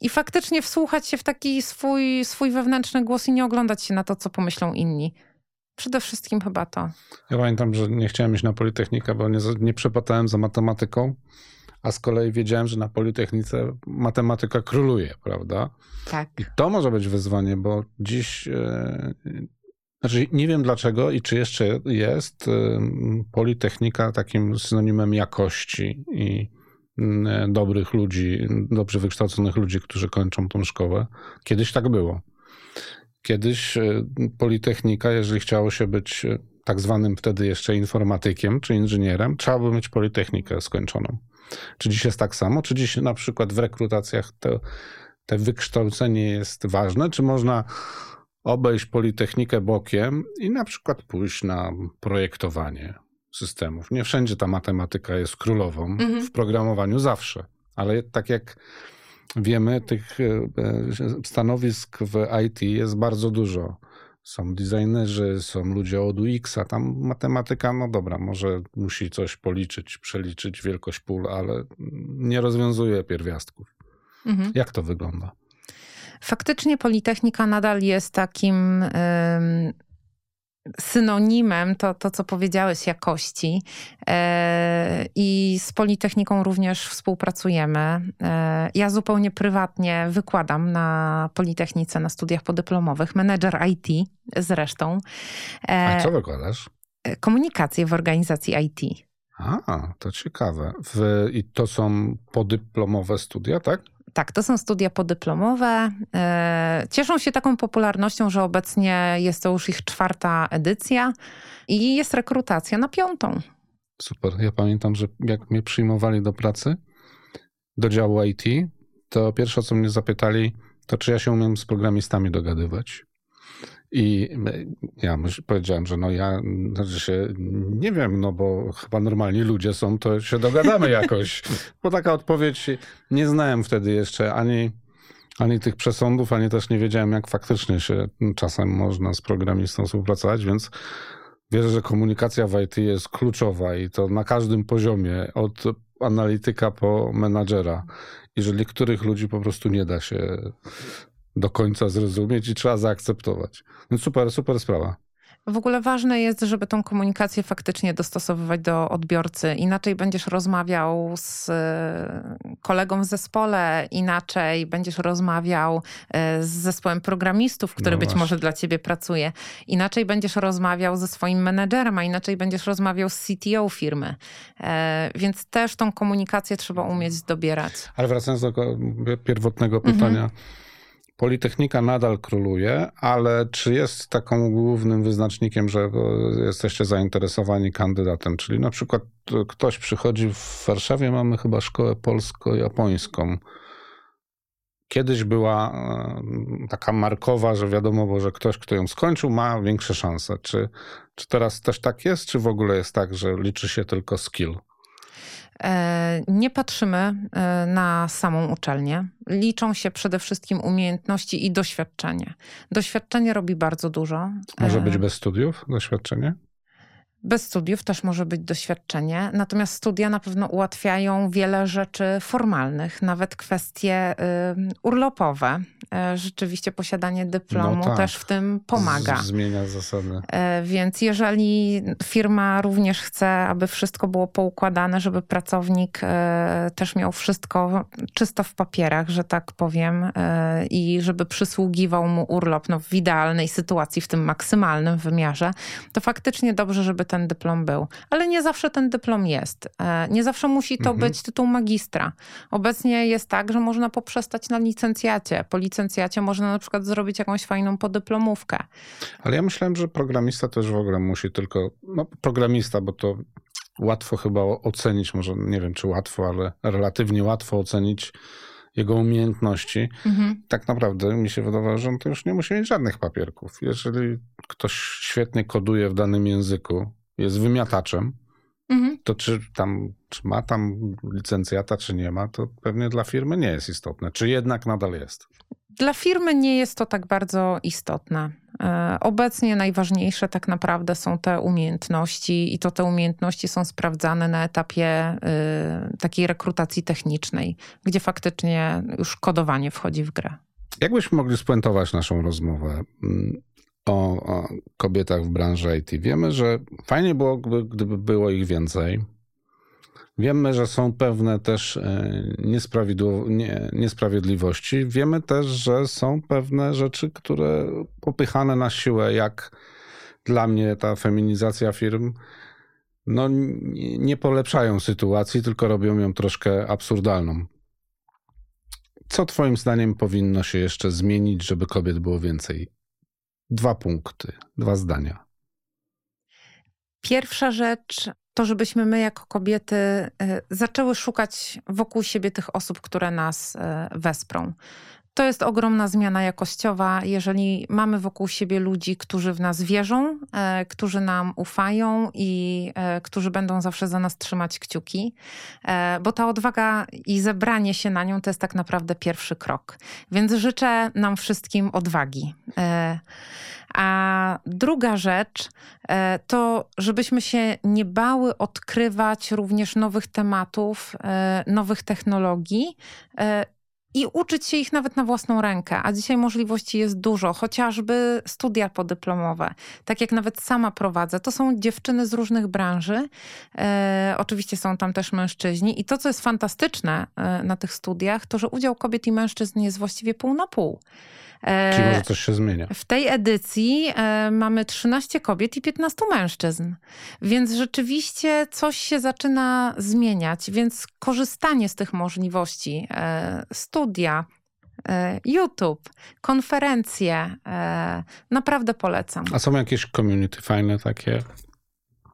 i 0.00 0.08
faktycznie 0.08 0.62
wsłuchać 0.62 1.08
się 1.08 1.16
w 1.16 1.22
taki 1.22 1.62
swój, 1.62 2.24
swój 2.24 2.50
wewnętrzny 2.50 3.04
głos 3.04 3.28
i 3.28 3.32
nie 3.32 3.44
oglądać 3.44 3.82
się 3.82 3.94
na 3.94 4.04
to, 4.04 4.16
co 4.16 4.30
pomyślą 4.30 4.72
inni. 4.72 5.14
Przede 5.76 6.00
wszystkim 6.00 6.40
chyba 6.40 6.66
to. 6.66 6.90
Ja 7.30 7.38
pamiętam, 7.38 7.74
że 7.74 7.88
nie 7.88 8.08
chciałem 8.08 8.34
iść 8.34 8.44
na 8.44 8.52
Politechnikę, 8.52 9.14
bo 9.14 9.28
nie, 9.28 9.38
nie 9.60 9.74
przepatałem 9.74 10.28
za 10.28 10.38
matematyką, 10.38 11.14
a 11.82 11.92
z 11.92 11.98
kolei 11.98 12.32
wiedziałem, 12.32 12.66
że 12.66 12.78
na 12.78 12.88
Politechnice 12.88 13.76
matematyka 13.86 14.62
króluje, 14.62 15.14
prawda? 15.24 15.70
Tak. 16.10 16.28
I 16.38 16.44
to 16.56 16.70
może 16.70 16.90
być 16.90 17.08
wyzwanie, 17.08 17.56
bo 17.56 17.84
dziś, 18.00 18.48
e, 18.48 19.14
znaczy 20.00 20.26
nie 20.32 20.48
wiem 20.48 20.62
dlaczego 20.62 21.10
i 21.10 21.22
czy 21.22 21.36
jeszcze 21.36 21.80
jest 21.84 22.48
e, 22.48 22.80
Politechnika 23.32 24.12
takim 24.12 24.58
synonimem 24.58 25.14
jakości 25.14 26.04
i 26.12 26.56
Mm, 26.98 27.52
dobrych 27.52 27.94
ludzi, 27.94 28.46
dobrze 28.50 28.98
wykształconych 28.98 29.56
ludzi, 29.56 29.80
którzy 29.80 30.08
kończą 30.08 30.48
tą 30.48 30.64
szkołę. 30.64 31.06
Kiedyś 31.44 31.72
tak 31.72 31.88
było. 31.88 32.20
Kiedyś 33.22 33.76
e, 33.76 34.04
Politechnika, 34.38 35.10
jeżeli 35.12 35.40
chciało 35.40 35.70
się 35.70 35.86
być 35.86 36.24
e, 36.24 36.38
tak 36.64 36.80
zwanym 36.80 37.16
wtedy 37.16 37.46
jeszcze 37.46 37.76
informatykiem 37.76 38.60
czy 38.60 38.74
inżynierem, 38.74 39.36
trzeba 39.36 39.58
było 39.58 39.72
mieć 39.72 39.88
Politechnikę 39.88 40.60
skończoną. 40.60 41.18
Czy 41.78 41.88
dziś 41.88 42.04
jest 42.04 42.18
tak 42.18 42.34
samo? 42.34 42.62
Czy 42.62 42.74
dziś 42.74 42.96
na 42.96 43.14
przykład 43.14 43.52
w 43.52 43.58
rekrutacjach 43.58 44.32
to, 44.40 44.60
te 45.26 45.38
wykształcenie 45.38 46.30
jest 46.30 46.66
ważne? 46.66 47.10
Czy 47.10 47.22
można 47.22 47.64
obejść 48.44 48.86
Politechnikę 48.86 49.60
bokiem 49.60 50.24
i 50.40 50.50
na 50.50 50.64
przykład 50.64 51.02
pójść 51.02 51.44
na 51.44 51.72
projektowanie, 52.00 52.94
systemów. 53.34 53.90
Nie 53.90 54.04
wszędzie 54.04 54.36
ta 54.36 54.46
matematyka 54.46 55.16
jest 55.16 55.36
królową, 55.36 55.86
mhm. 55.86 56.22
w 56.22 56.32
programowaniu 56.32 56.98
zawsze, 56.98 57.44
ale 57.76 58.02
tak 58.02 58.30
jak 58.30 58.56
wiemy, 59.36 59.80
tych 59.80 60.20
e, 60.20 60.24
e, 60.24 61.24
stanowisk 61.24 61.98
w 62.00 62.26
IT 62.46 62.62
jest 62.62 62.96
bardzo 62.96 63.30
dużo. 63.30 63.76
Są 64.26 64.54
designerzy, 64.54 65.42
są 65.42 65.64
ludzie 65.64 66.02
od 66.02 66.20
UX-a, 66.20 66.64
tam 66.64 66.94
matematyka, 66.98 67.72
no 67.72 67.88
dobra, 67.88 68.18
może 68.18 68.60
musi 68.76 69.10
coś 69.10 69.36
policzyć, 69.36 69.98
przeliczyć 69.98 70.62
wielkość 70.62 71.00
pól, 71.00 71.26
ale 71.28 71.64
nie 72.08 72.40
rozwiązuje 72.40 73.04
pierwiastków. 73.04 73.74
Mhm. 74.26 74.52
Jak 74.54 74.72
to 74.72 74.82
wygląda? 74.82 75.32
Faktycznie 76.20 76.78
Politechnika 76.78 77.46
nadal 77.46 77.82
jest 77.82 78.14
takim 78.14 78.84
synonimem 80.80 81.76
to, 81.76 81.94
to 81.94 82.10
co 82.10 82.24
powiedziałeś, 82.24 82.86
jakości. 82.86 83.62
E, 84.08 85.06
I 85.14 85.58
z 85.60 85.72
Politechniką 85.72 86.42
również 86.42 86.88
współpracujemy. 86.88 88.00
E, 88.22 88.70
ja 88.74 88.90
zupełnie 88.90 89.30
prywatnie 89.30 90.06
wykładam 90.10 90.72
na 90.72 91.30
Politechnice 91.34 92.00
na 92.00 92.08
studiach 92.08 92.42
podyplomowych, 92.42 93.14
menedżer 93.14 93.58
IT 93.68 94.08
zresztą. 94.36 94.98
A 95.68 96.00
co 96.02 96.10
wykładasz? 96.10 96.70
Komunikację 97.20 97.86
w 97.86 97.92
organizacji 97.92 98.54
IT. 98.64 99.06
A, 99.38 99.92
to 99.98 100.12
ciekawe. 100.12 100.72
W, 100.84 101.26
I 101.32 101.44
to 101.44 101.66
są 101.66 102.16
podyplomowe 102.32 103.18
studia, 103.18 103.60
tak? 103.60 103.80
Tak, 104.16 104.32
to 104.32 104.42
są 104.42 104.58
studia 104.58 104.90
podyplomowe. 104.90 105.90
E, 106.14 106.86
cieszą 106.90 107.18
się 107.18 107.32
taką 107.32 107.56
popularnością, 107.56 108.30
że 108.30 108.42
obecnie 108.42 109.16
jest 109.18 109.42
to 109.42 109.52
już 109.52 109.68
ich 109.68 109.84
czwarta 109.84 110.48
edycja 110.50 111.12
i 111.68 111.96
jest 111.96 112.14
rekrutacja 112.14 112.78
na 112.78 112.88
piątą. 112.88 113.40
Super. 114.02 114.32
Ja 114.38 114.52
pamiętam, 114.52 114.94
że 114.94 115.06
jak 115.20 115.50
mnie 115.50 115.62
przyjmowali 115.62 116.22
do 116.22 116.32
pracy, 116.32 116.76
do 117.76 117.88
działu 117.88 118.22
IT, 118.22 118.42
to 119.08 119.32
pierwsze, 119.32 119.62
co 119.62 119.74
mnie 119.74 119.90
zapytali, 119.90 120.56
to 120.86 120.98
czy 120.98 121.12
ja 121.12 121.18
się 121.18 121.32
umiem 121.32 121.56
z 121.56 121.64
programistami 121.64 122.30
dogadywać. 122.30 123.05
I 123.92 124.28
ja 125.02 125.18
powiedziałem, 125.46 125.86
że 125.86 125.96
no 125.96 126.10
ja 126.10 126.40
znaczy 126.74 127.00
się 127.00 127.28
nie 127.70 127.92
wiem, 127.92 128.20
no 128.20 128.32
bo 128.32 128.72
chyba 128.72 129.00
normalni 129.00 129.40
ludzie 129.40 129.74
są, 129.74 129.98
to 129.98 130.20
się 130.20 130.38
dogadamy 130.38 130.90
jakoś. 130.90 131.42
Bo 131.82 131.90
taka 131.90 132.12
odpowiedź 132.12 132.70
nie 133.10 133.28
znałem 133.28 133.64
wtedy 133.64 133.92
jeszcze 133.92 134.34
ani, 134.34 134.70
ani 135.38 135.60
tych 135.60 135.76
przesądów, 135.76 136.32
ani 136.32 136.48
też 136.48 136.70
nie 136.70 136.78
wiedziałem, 136.78 137.12
jak 137.12 137.26
faktycznie 137.26 137.80
się 137.80 138.08
czasem 138.36 138.68
można 138.68 139.14
z 139.14 139.20
programistą 139.20 139.86
współpracować, 139.86 140.44
więc 140.44 140.70
wierzę, 141.52 141.68
że 141.68 141.82
komunikacja 141.82 142.46
w 142.46 142.60
IT 142.60 142.76
jest 142.76 143.08
kluczowa 143.08 143.76
i 143.76 143.90
to 143.90 144.08
na 144.08 144.24
każdym 144.24 144.64
poziomie, 144.64 145.34
od 145.34 145.64
analityka 146.00 146.70
po 146.70 147.10
menadżera. 147.14 147.84
Jeżeli 148.36 148.66
których 148.66 149.02
ludzi 149.02 149.28
po 149.28 149.40
prostu 149.40 149.68
nie 149.68 149.84
da 149.84 150.00
się 150.00 150.38
do 151.36 151.50
końca 151.50 151.88
zrozumieć 151.88 152.48
i 152.48 152.54
trzeba 152.54 152.76
zaakceptować. 152.76 153.64
Więc 153.90 154.02
super, 154.02 154.30
super 154.30 154.60
sprawa. 154.60 154.96
W 155.46 155.56
ogóle 155.56 155.80
ważne 155.80 156.20
jest, 156.20 156.40
żeby 156.40 156.66
tą 156.66 156.82
komunikację 156.82 157.42
faktycznie 157.42 157.94
dostosowywać 157.94 158.60
do 158.60 158.88
odbiorcy. 158.88 159.54
Inaczej 159.54 159.94
będziesz 159.94 160.26
rozmawiał 160.26 161.14
z 161.16 161.48
e, 161.48 162.36
kolegą 162.62 163.00
w 163.00 163.04
zespole, 163.04 163.88
inaczej 163.90 164.66
będziesz 164.66 164.98
rozmawiał 164.98 165.82
e, 166.10 166.42
z 166.42 166.48
zespołem 166.48 167.00
programistów, 167.00 167.74
który 167.74 167.96
no 167.96 167.98
być 167.98 168.14
może 168.14 168.36
dla 168.38 168.52
ciebie 168.52 168.78
pracuje. 168.78 169.32
Inaczej 169.66 170.04
będziesz 170.04 170.36
rozmawiał 170.36 170.96
ze 170.96 171.08
swoim 171.08 171.42
menedżerem, 171.42 171.98
a 171.98 172.02
inaczej 172.02 172.36
będziesz 172.36 172.66
rozmawiał 172.66 173.08
z 173.08 173.26
CTO 173.26 173.68
firmy. 173.68 174.14
E, 174.60 175.10
więc 175.14 175.44
też 175.44 175.76
tą 175.76 175.92
komunikację 175.92 176.56
trzeba 176.56 176.82
umieć 176.82 177.22
dobierać. 177.22 177.72
Ale 177.96 178.08
wracając 178.08 178.42
do 178.42 178.52
pierwotnego 179.24 179.80
pytania. 179.80 180.22
Mhm 180.22 180.30
Politechnika 181.16 181.82
nadal 181.82 182.18
króluje, 182.18 182.90
ale 183.00 183.46
czy 183.50 183.74
jest 183.74 184.08
taką 184.08 184.50
głównym 184.50 185.02
wyznacznikiem, 185.02 185.68
że 185.68 185.90
jesteście 186.44 186.84
zainteresowani 186.84 187.72
kandydatem? 187.72 188.36
Czyli 188.36 188.60
na 188.60 188.70
przykład 188.70 189.02
ktoś 189.48 189.78
przychodzi 189.78 190.28
w 190.34 190.64
Warszawie, 190.66 191.10
mamy 191.10 191.38
chyba 191.38 191.60
szkołę 191.60 191.96
polsko-japońską. 191.96 193.38
Kiedyś 194.88 195.24
była 195.24 195.72
e, 195.72 196.68
taka 196.70 196.92
markowa, 196.92 197.54
że 197.54 197.68
wiadomo, 197.68 198.06
bo, 198.06 198.20
że 198.20 198.32
ktoś, 198.32 198.58
kto 198.58 198.74
ją 198.74 198.86
skończył, 198.86 199.30
ma 199.30 199.62
większe 199.62 199.94
szanse. 199.94 200.38
Czy, 200.38 200.68
czy 201.14 201.28
teraz 201.28 201.60
też 201.60 201.80
tak 201.80 202.04
jest, 202.04 202.26
czy 202.26 202.38
w 202.38 202.46
ogóle 202.46 202.76
jest 202.76 202.94
tak, 202.94 203.14
że 203.14 203.36
liczy 203.38 203.68
się 203.68 203.84
tylko 203.84 204.18
skill? 204.18 204.56
E, 205.64 206.22
nie 206.28 206.50
patrzymy 206.50 206.96
e, 207.32 207.66
na 207.66 208.08
samą 208.08 208.52
uczelnię. 208.52 209.08
Liczą 209.28 209.74
się 209.74 209.90
przede 209.90 210.18
wszystkim 210.18 210.60
umiejętności 210.60 211.46
i 211.46 211.50
doświadczenie. 211.50 212.34
Doświadczenie 212.72 213.32
robi 213.32 213.56
bardzo 213.56 213.90
dużo. 213.90 214.30
Może 214.60 214.80
być 214.80 214.94
e, 214.94 214.98
bez 214.98 215.12
studiów 215.12 215.64
doświadczenie? 215.68 216.34
Bez 217.26 217.42
studiów 217.42 217.84
też 217.84 218.02
może 218.04 218.26
być 218.26 218.40
doświadczenie, 218.40 219.30
natomiast 219.32 219.74
studia 219.74 220.10
na 220.10 220.20
pewno 220.20 220.46
ułatwiają 220.46 221.30
wiele 221.30 221.66
rzeczy 221.66 222.04
formalnych, 222.20 223.02
nawet 223.02 223.36
kwestie 223.36 224.14
y, 224.20 224.74
urlopowe. 224.82 225.60
E, 225.94 226.16
rzeczywiście 226.16 226.72
posiadanie 226.72 227.26
dyplomu 227.26 227.76
no 227.76 227.84
tak. 227.84 227.96
też 227.96 228.16
w 228.16 228.24
tym 228.24 228.60
pomaga. 228.66 229.16
Z, 229.16 229.26
zmienia 229.26 229.66
zasady. 229.66 230.20
E, 230.32 230.62
więc 230.62 231.02
jeżeli 231.02 231.82
firma 232.04 232.62
również 232.62 233.00
chce, 233.00 233.28
aby 233.28 233.66
wszystko 233.66 234.08
było 234.08 234.26
poukładane, 234.26 235.00
żeby 235.00 235.22
pracownik 235.22 236.00
e, 236.02 236.70
też 236.74 236.96
miał 236.96 237.12
wszystko 237.12 237.84
czysto 238.14 238.42
w 238.44 238.54
papierach, 238.54 239.08
że 239.08 239.24
tak 239.24 239.52
powiem, 239.52 240.12
i 240.70 241.00
żeby 241.00 241.26
przysługiwał 241.26 242.08
mu 242.08 242.24
urlop 242.28 242.68
no, 242.68 242.80
w 242.80 242.92
idealnej 242.92 243.48
sytuacji, 243.48 244.02
w 244.02 244.08
tym 244.08 244.24
maksymalnym 244.24 244.98
wymiarze, 244.98 245.50
to 245.92 246.00
faktycznie 246.00 246.54
dobrze, 246.54 246.82
żeby 246.82 247.04
ten 247.04 247.15
dyplom 247.24 247.64
był. 247.64 247.86
Ale 248.10 248.28
nie 248.28 248.42
zawsze 248.42 248.70
ten 248.70 248.90
dyplom 248.90 249.26
jest. 249.26 249.68
Nie 250.10 250.24
zawsze 250.24 250.48
musi 250.48 250.78
to 250.78 250.90
mhm. 250.90 250.98
być 250.98 251.22
tytuł 251.22 251.46
magistra. 251.46 252.12
Obecnie 252.50 253.06
jest 253.06 253.28
tak, 253.28 253.52
że 253.52 253.60
można 253.60 253.90
poprzestać 253.90 254.48
na 254.48 254.58
licencjacie. 254.58 255.44
Po 255.50 255.58
licencjacie 255.58 256.20
można 256.20 256.52
na 256.52 256.58
przykład 256.58 256.84
zrobić 256.84 257.18
jakąś 257.18 257.44
fajną 257.44 257.78
podyplomówkę. 257.78 258.58
Ale 259.22 259.36
ja 259.36 259.42
myślałem, 259.42 259.76
że 259.76 259.88
programista 259.88 260.48
też 260.48 260.70
w 260.70 260.76
ogóle 260.76 260.98
musi 260.98 261.30
tylko, 261.30 261.70
no 261.82 262.06
programista, 262.20 262.80
bo 262.80 262.92
to 262.92 263.16
łatwo 263.78 264.16
chyba 264.16 264.40
ocenić, 264.42 265.14
może 265.14 265.34
nie 265.36 265.60
wiem 265.60 265.74
czy 265.74 265.86
łatwo, 265.86 266.28
ale 266.28 266.52
relatywnie 266.62 267.24
łatwo 267.24 267.58
ocenić 267.58 268.12
jego 268.76 268.94
umiejętności. 268.94 269.88
Mhm. 270.06 270.42
Tak 270.48 270.68
naprawdę 270.68 271.14
mi 271.14 271.30
się 271.30 271.42
wydawało, 271.42 271.78
że 271.78 271.88
on 271.88 271.98
to 271.98 272.08
już 272.08 272.24
nie 272.24 272.34
musi 272.34 272.54
mieć 272.54 272.68
żadnych 272.68 272.98
papierków. 272.98 273.58
Jeżeli 273.62 274.18
ktoś 274.48 274.72
świetnie 275.00 275.44
koduje 275.44 275.88
w 275.88 275.94
danym 275.94 276.26
języku, 276.26 276.92
jest 277.18 277.40
wymiataczem, 277.40 278.12
mhm. 278.68 278.98
to 279.04 279.14
czy 279.14 279.40
tam 279.54 279.92
czy 280.08 280.20
ma 280.24 280.42
tam 280.42 280.92
licencjata, 281.12 281.76
czy 281.76 281.94
nie 281.94 282.10
ma, 282.10 282.28
to 282.28 282.46
pewnie 282.62 282.88
dla 282.88 283.04
firmy 283.04 283.36
nie 283.36 283.48
jest 283.48 283.68
istotne. 283.68 284.10
Czy 284.10 284.28
jednak 284.28 284.66
nadal 284.66 284.92
jest? 284.92 285.28
Dla 285.70 285.94
firmy 285.94 286.34
nie 286.34 286.58
jest 286.58 286.78
to 286.78 286.86
tak 286.86 287.06
bardzo 287.06 287.58
istotne. 287.62 288.30
E, 288.62 288.96
obecnie 289.00 289.56
najważniejsze 289.56 290.28
tak 290.28 290.48
naprawdę 290.48 290.94
są 290.94 291.18
te 291.18 291.40
umiejętności 291.40 292.54
i 292.54 292.58
to 292.58 292.70
te 292.70 292.84
umiejętności 292.84 293.48
są 293.48 293.64
sprawdzane 293.64 294.28
na 294.28 294.44
etapie 294.44 295.16
y, 295.92 295.96
takiej 295.96 296.26
rekrutacji 296.26 296.82
technicznej, 296.82 297.56
gdzie 297.84 298.00
faktycznie 298.00 298.82
już 298.98 299.16
kodowanie 299.16 299.70
wchodzi 299.70 300.04
w 300.04 300.10
grę. 300.10 300.34
Jakbyśmy 300.80 301.16
mogli 301.16 301.36
spuentować 301.36 301.92
naszą 301.92 302.22
rozmowę 302.22 302.82
mm, 303.02 303.42
o, 303.86 304.48
kobietach 304.76 305.24
w 305.24 305.28
branży 305.28 305.78
IT? 305.78 305.90
Wiemy, 306.02 306.32
że 306.32 306.58
fajnie 306.84 307.14
byłoby, 307.14 307.64
gdyby 307.64 307.98
było 307.98 308.30
ich 308.30 308.46
więcej 308.46 309.00
Wiemy, 310.18 310.54
że 310.54 310.66
są 310.66 310.92
pewne 310.92 311.40
też 311.40 311.76
e, 311.76 312.10
niesprawiedliwości. 313.72 314.86
Wiemy 314.86 315.22
też, 315.22 315.46
że 315.46 315.86
są 315.88 316.22
pewne 316.22 316.74
rzeczy, 316.74 317.10
które 317.10 317.66
popychane 318.00 318.56
na 318.56 318.70
siłę, 318.70 319.12
jak 319.12 319.50
dla 320.24 320.46
mnie 320.46 320.76
ta 320.76 320.96
feminizacja 320.96 321.72
firm, 321.72 322.12
no 323.06 323.28
nie 323.98 324.16
polepszają 324.16 324.80
sytuacji, 324.80 325.42
tylko 325.42 325.68
robią 325.68 325.98
ją 325.98 326.14
troszkę 326.14 326.66
absurdalną. 326.66 327.46
Co 329.08 329.26
Twoim 329.26 329.56
zdaniem 329.56 329.94
powinno 329.94 330.42
się 330.42 330.58
jeszcze 330.58 330.90
zmienić, 330.90 331.46
żeby 331.46 331.66
kobiet 331.66 331.98
było 331.98 332.20
więcej? 332.20 332.75
Dwa 333.50 333.74
punkty, 333.74 334.32
dwa 334.58 334.76
zdania. 334.76 335.24
Pierwsza 337.00 337.50
rzecz 337.50 338.10
to, 338.34 338.44
żebyśmy 338.44 338.86
my 338.86 339.00
jako 339.00 339.26
kobiety 339.26 339.76
e, 339.76 340.10
zaczęły 340.50 340.94
szukać 340.94 341.58
wokół 341.66 342.02
siebie 342.02 342.30
tych 342.30 342.56
osób, 342.56 342.80
które 342.80 343.10
nas 343.10 343.56
e, 343.56 343.88
wesprą. 343.94 344.52
To 345.16 345.24
jest 345.24 345.42
ogromna 345.42 345.88
zmiana 345.88 346.22
jakościowa, 346.22 347.00
jeżeli 347.04 347.66
mamy 347.68 347.98
wokół 347.98 348.28
siebie 348.28 348.60
ludzi, 348.60 348.96
którzy 348.96 349.32
w 349.32 349.40
nas 349.40 349.62
wierzą, 349.62 350.18
e, 350.32 350.66
którzy 350.66 351.00
nam 351.00 351.32
ufają 351.36 352.10
i 352.14 352.72
e, 352.74 353.00
którzy 353.00 353.30
będą 353.30 353.60
zawsze 353.60 353.88
za 353.88 353.98
nas 353.98 354.18
trzymać 354.18 354.58
kciuki, 354.58 355.14
e, 355.64 356.00
bo 356.02 356.12
ta 356.12 356.28
odwaga 356.28 356.86
i 357.06 357.20
zebranie 357.20 357.74
się 357.74 357.90
na 357.90 358.04
nią 358.04 358.20
to 358.20 358.30
jest 358.30 358.40
tak 358.40 358.54
naprawdę 358.54 358.94
pierwszy 358.94 359.36
krok. 359.36 359.78
Więc 360.12 360.32
życzę 360.32 360.90
nam 360.94 361.16
wszystkim 361.16 361.70
odwagi. 361.72 362.34
E, 362.58 362.98
a 363.74 364.38
druga 364.46 364.96
rzecz 364.96 365.48
e, 365.88 366.18
to, 366.26 366.68
żebyśmy 366.78 367.20
się 367.20 367.58
nie 367.64 367.84
bały 367.84 368.38
odkrywać 368.38 369.32
również 369.32 369.76
nowych 369.76 370.06
tematów, 370.06 370.96
e, 371.04 371.44
nowych 371.46 371.82
technologii 371.82 372.76
i 373.96 374.06
uczyć 374.12 374.46
się 374.46 374.56
ich 374.56 374.72
nawet 374.72 374.96
na 374.96 375.04
własną 375.04 375.40
rękę. 375.40 375.80
A 375.82 375.92
dzisiaj 375.92 376.16
możliwości 376.16 376.78
jest 376.78 377.00
dużo, 377.00 377.32
chociażby 377.32 378.22
studia 378.26 378.68
podyplomowe. 378.68 379.54
Tak 379.84 380.00
jak 380.00 380.12
nawet 380.12 380.40
sama 380.40 380.70
prowadzę, 380.70 381.20
to 381.20 381.32
są 381.32 381.58
dziewczyny 381.58 382.06
z 382.06 382.12
różnych 382.12 382.46
branży. 382.46 383.08
E, 383.58 384.14
oczywiście 384.18 384.56
są 384.56 384.76
tam 384.76 384.92
też 384.92 385.12
mężczyźni. 385.12 385.80
I 385.80 385.84
to, 385.84 385.98
co 385.98 386.08
jest 386.08 386.20
fantastyczne 386.20 387.06
e, 387.16 387.42
na 387.42 387.56
tych 387.56 387.72
studiach, 387.72 388.26
to 388.26 388.38
że 388.38 388.48
udział 388.48 388.74
kobiet 388.74 389.06
i 389.06 389.12
mężczyzn 389.12 389.60
jest 389.60 389.78
właściwie 389.78 390.14
pół 390.14 390.34
na 390.34 390.46
pół. 390.46 390.78
E, 391.42 391.72
Czyli 391.76 391.88
może 391.88 392.02
coś 392.02 392.20
się 392.20 392.34
zmienia. 392.34 392.66
W 392.74 392.84
tej 392.84 393.08
edycji 393.08 393.92
e, 393.96 394.30
mamy 394.30 394.64
13 394.64 395.20
kobiet 395.20 395.56
i 395.56 395.62
15 395.62 395.96
mężczyzn. 396.10 396.74
Więc 397.22 397.52
rzeczywiście 397.52 398.46
coś 398.50 398.76
się 398.76 399.00
zaczyna 399.00 399.74
zmieniać. 399.78 400.50
Więc 400.50 400.86
korzystanie 400.98 401.68
z 401.68 401.74
tych 401.74 401.92
możliwości, 401.92 402.86
e, 402.90 403.46
studia, 403.52 404.24
YouTube, 405.24 405.90
konferencje, 406.20 407.36
naprawdę 408.30 408.74
polecam. 408.74 409.24
A 409.32 409.38
są 409.38 409.52
jakieś 409.52 409.86
community 409.96 410.42
fajne 410.42 410.78
takie 410.78 411.22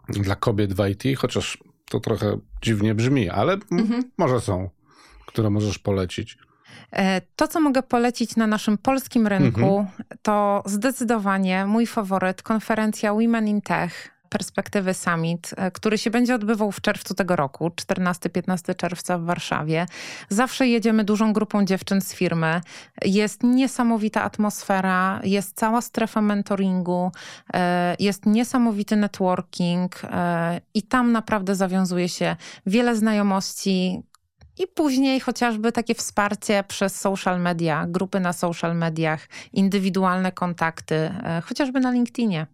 dla 0.09 0.37
kobiet 0.37 0.75
w 0.75 0.89
IT? 0.89 1.18
Chociaż 1.18 1.59
to 1.91 2.01
trochę 2.01 2.39
dziwnie 2.62 2.95
brzmi, 2.95 3.31
ale 3.31 3.53
mhm. 3.53 4.11
może 4.18 4.41
są, 4.41 4.70
które 5.27 5.51
możesz 5.51 5.79
polecić. 5.79 6.39
E, 6.93 7.20
to, 7.37 7.49
co 7.49 7.61
mogę 7.61 7.83
polecić 7.83 8.37
na 8.37 8.47
naszym 8.47 8.79
polskim 8.79 9.27
rynku, 9.27 9.79
mhm. 9.79 9.89
to 10.23 10.62
zdecydowanie 10.66 11.66
mój 11.66 11.87
faworyt, 11.87 12.43
konferencja 12.43 13.12
Women 13.14 13.49
in 13.49 13.61
Tech 13.61 14.12
perspektywy 14.33 14.95
Summit, 14.95 15.51
e, 15.57 15.70
który 15.70 15.99
się 15.99 16.11
będzie 16.11 16.35
odbywał 16.35 16.73
w 16.73 16.81
czerwcu 16.81 17.14
tego 17.14 17.37
roku, 17.37 17.68
14-15 17.68 18.75
czerwca 18.77 19.18
w 19.18 19.25
Warszawie. 19.25 19.87
Zawsze 20.29 20.68
jedziemy 20.68 21.05
dużą 21.05 21.33
grupą 21.33 21.64
dziewczyn 21.64 22.01
z 22.01 22.14
firmy. 22.14 22.61
Jest 23.05 23.43
niesamowita 23.43 24.23
atmosfera, 24.23 25.20
jest 25.25 25.57
cała 25.57 25.81
strefa 25.81 26.20
mentoringu, 26.20 27.12
e, 27.55 27.97
jest 27.99 28.27
niesamowity 28.27 28.97
networking 28.97 30.03
i 30.75 30.83
tam 30.83 31.12
naprawdę 31.12 31.55
zawiązuje 31.55 32.09
się 32.09 32.37
wiele 32.66 32.97
znajomości, 32.97 34.03
i 34.59 34.66
później 34.66 35.20
chociażby 35.20 35.72
takie 35.72 35.94
wsparcie 35.94 36.64
przez 36.68 37.00
social 37.00 37.40
media, 37.40 37.86
grupy 37.88 38.20
na 38.20 38.32
social 38.32 38.76
mediach, 38.76 39.28
indywidualne 39.53 40.32
kontakty, 40.32 40.94
e, 40.94 41.42
chociażby 41.44 41.80
na 41.80 41.90
LinkedInie. 41.90 42.46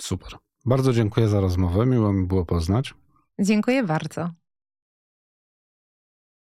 Super. 0.00 0.32
Bardzo 0.64 0.92
dziękuję 0.92 1.28
za 1.28 1.40
rozmowę. 1.40 1.86
Miło 1.86 2.12
mi 2.12 2.26
było 2.26 2.44
poznać. 2.44 2.94
Dziękuję 3.38 3.82
bardzo. 3.82 4.30